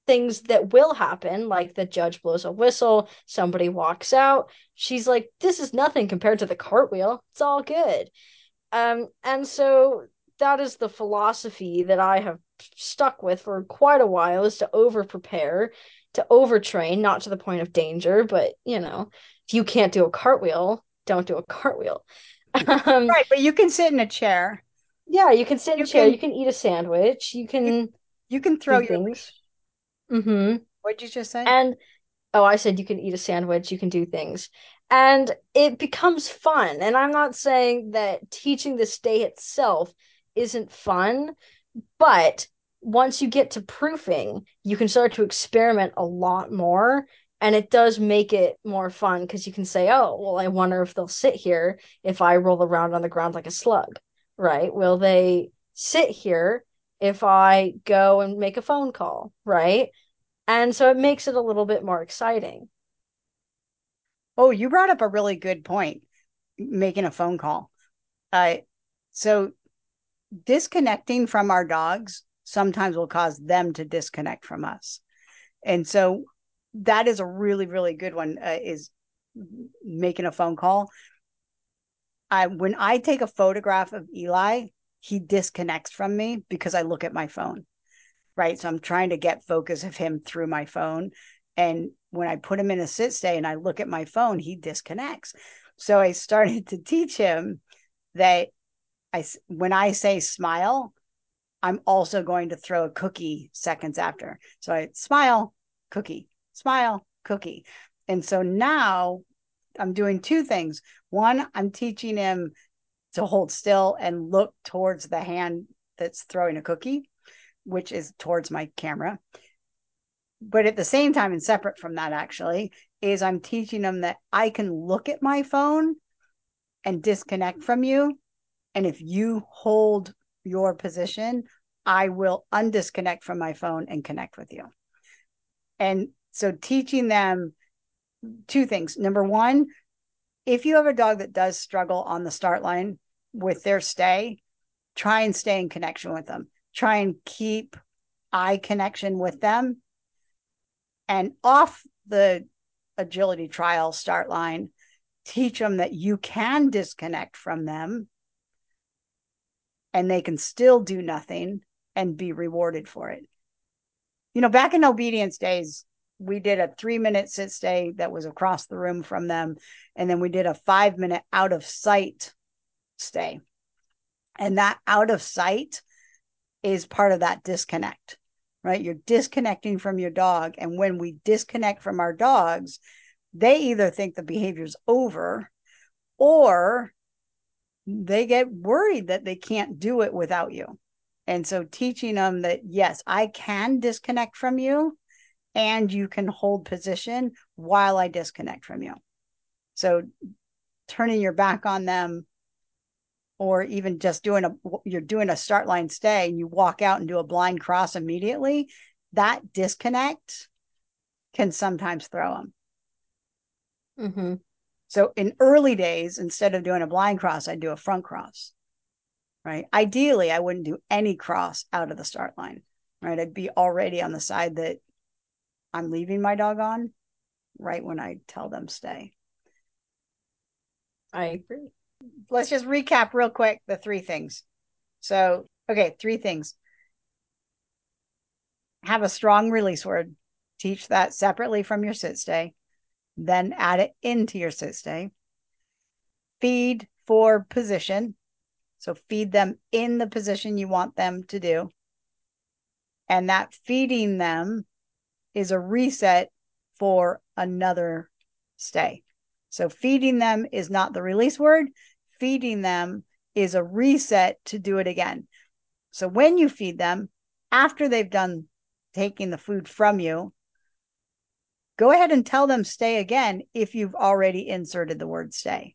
[0.07, 4.51] things that will happen, like the judge blows a whistle, somebody walks out.
[4.75, 7.23] She's like, this is nothing compared to the cartwheel.
[7.33, 8.11] It's all good.
[8.73, 10.07] Um, and so
[10.39, 12.39] that is the philosophy that I have
[12.77, 15.73] stuck with for quite a while is to over prepare,
[16.15, 19.11] to overtrain, not to the point of danger, but you know,
[19.49, 22.05] if you can't do a cartwheel, don't do a cartwheel.
[22.87, 24.63] um, right but you can sit in a chair
[25.13, 27.43] yeah, you can sit in a you chair, you can can eat a sandwich, you
[27.43, 27.89] you can
[28.31, 28.99] you can throw your
[30.13, 30.57] Mm-hmm.
[30.83, 31.45] What'd you just say?
[31.47, 31.77] And
[32.35, 34.51] oh, I said you can eat a sandwich, you can do things.
[34.91, 36.79] And it becomes fun.
[36.81, 39.93] And I'm not saying that teaching this day itself
[40.35, 41.35] isn't fun,
[41.99, 42.47] but
[42.83, 47.07] once you get to proofing, you can start to experiment a lot more.
[47.41, 50.83] And it does make it more fun because you can say, oh, well, I wonder
[50.83, 53.99] if they'll sit here if I roll around on the ground like a slug,
[54.37, 54.73] right?
[54.73, 56.65] Will they sit here
[57.01, 59.89] if I go and make a phone call, right?
[60.49, 62.69] And so it makes it a little bit more exciting.
[64.37, 66.03] Oh, you brought up a really good point,
[66.59, 67.71] making a phone call.
[68.33, 68.57] Uh,
[69.13, 69.53] so
[70.45, 75.01] disconnecting from our dogs sometimes will cause them to disconnect from us.
[75.63, 76.25] And so
[76.75, 78.91] that is a really, really good one uh, is
[79.85, 80.91] making a phone call.
[82.31, 84.69] I when I take a photograph of Eli,
[85.01, 87.67] he disconnects from me because I look at my phone.
[88.43, 88.59] Right.
[88.59, 91.13] So I'm trying to get focus of him through my phone.
[91.57, 94.41] And when I put him in a sit stay and I look at my phone,
[94.41, 95.33] he disconnects.
[95.77, 97.61] So I started to teach him
[98.17, 98.49] that
[99.13, 100.93] I when I say smile,
[101.63, 104.41] I'm also going to throw a cookie seconds after.
[104.59, 105.55] So I smile,
[105.93, 107.65] cookie, smile, cookie.
[108.09, 109.21] And so now
[109.79, 110.83] I'm doing two things.
[111.11, 112.51] One, I'm teaching him
[113.15, 117.09] to hold still and look towards the hand that's throwing a cookie,
[117.65, 119.19] which is towards my camera.
[120.41, 124.17] But at the same time, and separate from that, actually, is I'm teaching them that
[124.33, 125.95] I can look at my phone
[126.85, 128.19] and disconnect from you.
[128.75, 130.13] And if you hold
[130.45, 131.45] your position,
[131.87, 134.65] I will undisconnect from my phone and connect with you.
[135.79, 137.55] And so teaching them
[138.47, 138.97] two things.
[138.97, 139.67] Number one,
[140.47, 142.99] if you have a dog that does struggle on the start line
[143.33, 144.39] with their stay,
[144.95, 146.49] try and stay in connection with them.
[146.75, 147.77] Try and keep
[148.33, 149.79] eye connection with them.
[151.09, 152.47] And off the
[152.97, 154.71] agility trial start line,
[155.25, 158.09] teach them that you can disconnect from them
[159.93, 161.61] and they can still do nothing
[161.95, 163.25] and be rewarded for it.
[164.35, 165.85] You know, back in obedience days,
[166.19, 169.57] we did a three minute sit stay that was across the room from them.
[169.97, 172.33] And then we did a five minute out of sight
[172.97, 173.41] stay.
[174.39, 175.83] And that out of sight
[176.63, 178.19] is part of that disconnect,
[178.63, 178.81] right?
[178.81, 180.55] You're disconnecting from your dog.
[180.59, 182.79] And when we disconnect from our dogs,
[183.35, 185.51] they either think the behavior's over
[186.19, 186.93] or
[187.87, 190.79] they get worried that they can't do it without you.
[191.27, 194.99] And so teaching them that, yes, I can disconnect from you
[195.55, 198.95] and you can hold position while I disconnect from you.
[199.75, 200.03] So
[200.89, 202.27] turning your back on them
[203.43, 207.01] or even just doing a you're doing a start line stay and you walk out
[207.01, 208.71] and do a blind cross immediately,
[209.15, 210.49] that disconnect
[211.35, 212.53] can sometimes throw them.
[213.99, 214.35] Mm-hmm.
[214.87, 218.53] So in early days, instead of doing a blind cross, I'd do a front cross.
[219.45, 219.65] Right.
[219.75, 222.63] Ideally, I wouldn't do any cross out of the start line.
[223.01, 223.19] Right.
[223.19, 224.77] I'd be already on the side that
[225.75, 226.93] I'm leaving my dog on
[227.59, 229.15] right when I tell them stay.
[231.13, 231.71] I agree.
[232.31, 234.43] Let's just recap real quick the three things.
[235.01, 236.55] So, okay, three things.
[238.85, 240.15] Have a strong release word.
[240.59, 242.55] Teach that separately from your sit stay.
[243.17, 245.11] Then add it into your sit stay.
[246.41, 248.15] Feed for position.
[248.79, 251.71] So feed them in the position you want them to do.
[253.09, 254.65] And that feeding them
[255.35, 256.31] is a reset
[256.79, 258.09] for another
[258.57, 259.03] stay.
[259.51, 261.69] So feeding them is not the release word.
[262.23, 263.03] Feeding them
[263.35, 265.27] is a reset to do it again.
[265.91, 267.09] So when you feed them,
[267.51, 268.45] after they've done
[268.95, 270.33] taking the food from you,
[271.77, 275.75] go ahead and tell them stay again if you've already inserted the word stay.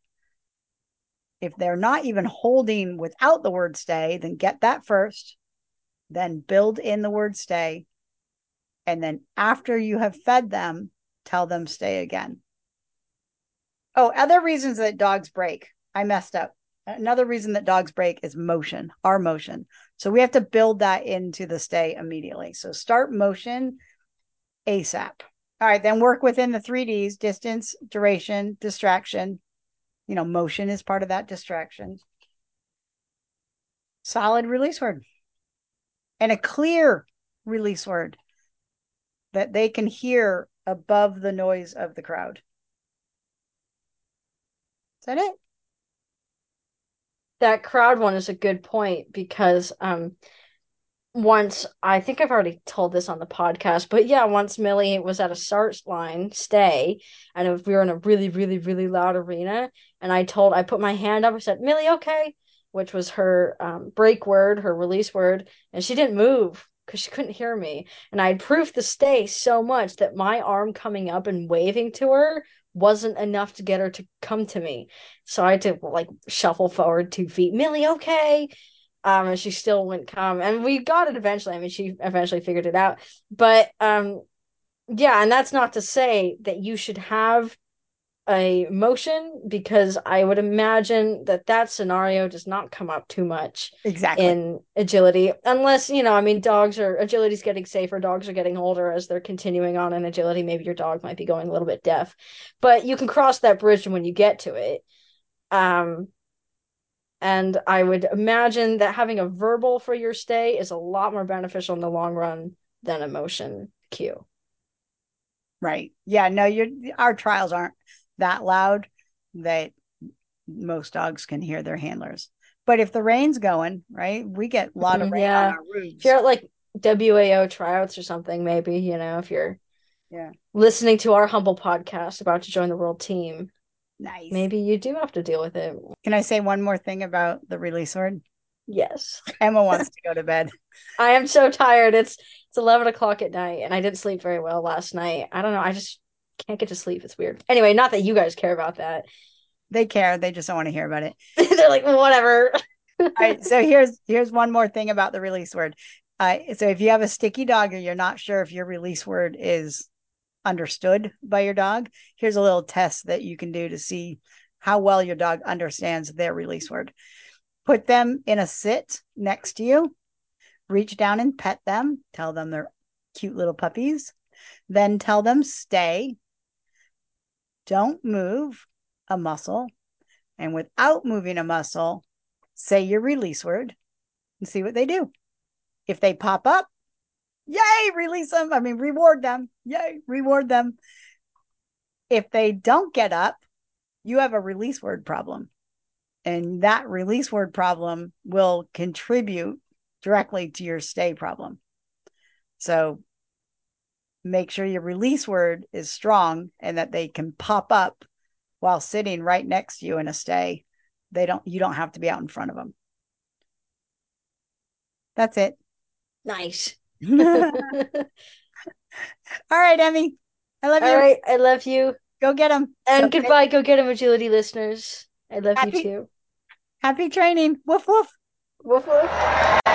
[1.42, 5.36] If they're not even holding without the word stay, then get that first,
[6.10, 7.86] then build in the word stay,
[8.86, 10.92] and then after you have fed them,
[11.26, 12.40] tell them stay again.
[13.98, 15.68] Oh, other reasons that dogs break.
[15.98, 16.56] I messed up.
[16.86, 19.66] Another reason that dogs break is motion, our motion.
[19.98, 22.54] So we have to build that into the stay immediately.
[22.54, 23.80] So start motion
[24.68, 25.22] ASAP.
[25.60, 29.40] All right, then work within the three Ds distance, duration, distraction.
[30.06, 31.98] You know, motion is part of that distraction.
[34.04, 35.04] Solid release word
[36.20, 37.08] and a clear
[37.44, 38.18] release word
[39.34, 42.44] that they can hear above the noise of the crowd.
[45.02, 45.34] Is that it?
[47.40, 50.16] That crowd one is a good point because um
[51.14, 55.20] once I think I've already told this on the podcast, but yeah, once Millie was
[55.20, 57.00] at a start line stay,
[57.34, 60.80] and we were in a really, really, really loud arena, and I told I put
[60.80, 62.36] my hand up, I said, Millie, okay,
[62.72, 67.10] which was her um, break word, her release word, and she didn't move because she
[67.10, 67.88] couldn't hear me.
[68.12, 71.94] And I had proofed the stay so much that my arm coming up and waving
[71.94, 72.46] to her
[72.78, 74.88] wasn't enough to get her to come to me.
[75.26, 77.54] So I had to like shuffle forward two feet.
[77.54, 78.48] Millie, okay.
[79.04, 80.42] Um, and she still wouldn't come.
[80.42, 81.56] And we got it eventually.
[81.56, 83.00] I mean, she eventually figured it out.
[83.32, 84.22] But um,
[84.88, 87.56] yeah, and that's not to say that you should have
[88.30, 93.72] a motion because I would imagine that that scenario does not come up too much
[93.84, 94.26] Exactly.
[94.26, 98.58] in agility unless you know I mean dogs are agility's getting safer dogs are getting
[98.58, 101.68] older as they're continuing on in agility maybe your dog might be going a little
[101.68, 102.16] bit deaf
[102.60, 104.84] but you can cross that bridge when you get to it
[105.52, 106.08] um
[107.22, 111.26] and I would imagine that having a verbal for your stay is a lot more
[111.26, 114.26] beneficial in the long run than a motion cue.
[115.62, 115.92] Right.
[116.06, 116.30] Yeah.
[116.30, 116.68] No, you're
[116.98, 117.74] our trials aren't
[118.18, 118.88] that loud
[119.36, 119.72] that
[120.48, 122.30] most dogs can hear their handlers.
[122.66, 125.48] But if the rain's going, right, we get a lot of Mm, rain on yeah.
[125.52, 129.58] our If you're at like WAO tryouts or something, maybe, you know, if you're
[130.10, 130.32] Yeah.
[130.54, 133.52] listening to our humble podcast about to join the world team,
[134.00, 134.32] Nice.
[134.32, 135.78] maybe you do have to deal with it.
[136.04, 138.22] Can I say one more thing about the release word?
[138.68, 139.22] Yes.
[139.40, 140.50] Emma wants to go to bed.
[141.00, 141.96] I am so tired.
[141.96, 142.18] It's
[142.50, 145.28] it's 11 o'clock at night and I didn't sleep very well last night.
[145.32, 145.60] I don't know.
[145.60, 146.00] I just
[146.46, 147.04] can't get to sleep.
[147.04, 147.44] It's weird.
[147.50, 149.06] Anyway, not that you guys care about that.
[149.72, 150.18] They care.
[150.18, 151.16] They just don't want to hear about it.
[151.36, 152.52] They're like, whatever.
[153.00, 153.44] All right.
[153.44, 155.76] So here's here's one more thing about the release word.
[156.20, 159.06] Uh, so if you have a sticky dog or you're not sure if your release
[159.06, 159.88] word is
[160.44, 164.20] understood by your dog, here's a little test that you can do to see
[164.60, 166.92] how well your dog understands their release word.
[167.66, 169.96] Put them in a sit next to you,
[170.68, 172.72] reach down and pet them, tell them they're
[173.14, 174.14] cute little puppies,
[174.70, 176.16] then tell them stay,
[177.68, 178.66] don't move
[179.08, 179.68] a muscle,
[180.40, 182.04] and without moving a muscle,
[182.56, 183.76] say your release word
[184.40, 185.12] and see what they do.
[185.86, 186.68] If they pop up,
[187.46, 188.52] yay, release them.
[188.52, 189.50] I mean, reward them.
[189.66, 190.78] Yay, reward them.
[192.10, 193.36] If they don't get up,
[194.04, 195.50] you have a release word problem.
[196.26, 199.60] And that release word problem will contribute
[200.02, 201.60] directly to your stay problem.
[202.58, 203.02] So
[204.32, 208.06] make sure your release word is strong and that they can pop up
[208.60, 210.64] while sitting right next to you in a stay.
[211.12, 212.74] They don't you don't have to be out in front of them.
[215.16, 215.58] That's it.
[216.26, 216.76] Nice.
[217.10, 217.18] All
[219.52, 220.16] right, Emmy.
[220.62, 220.96] I love All you.
[220.96, 221.96] All right, I love you.
[222.22, 222.76] Go get them.
[222.88, 223.48] And goodbye.
[223.48, 225.08] Go get them, agility listeners.
[225.32, 226.10] I love you too.
[226.82, 227.58] happy training.
[227.66, 228.08] Woof woof.
[228.64, 229.67] Woof woof.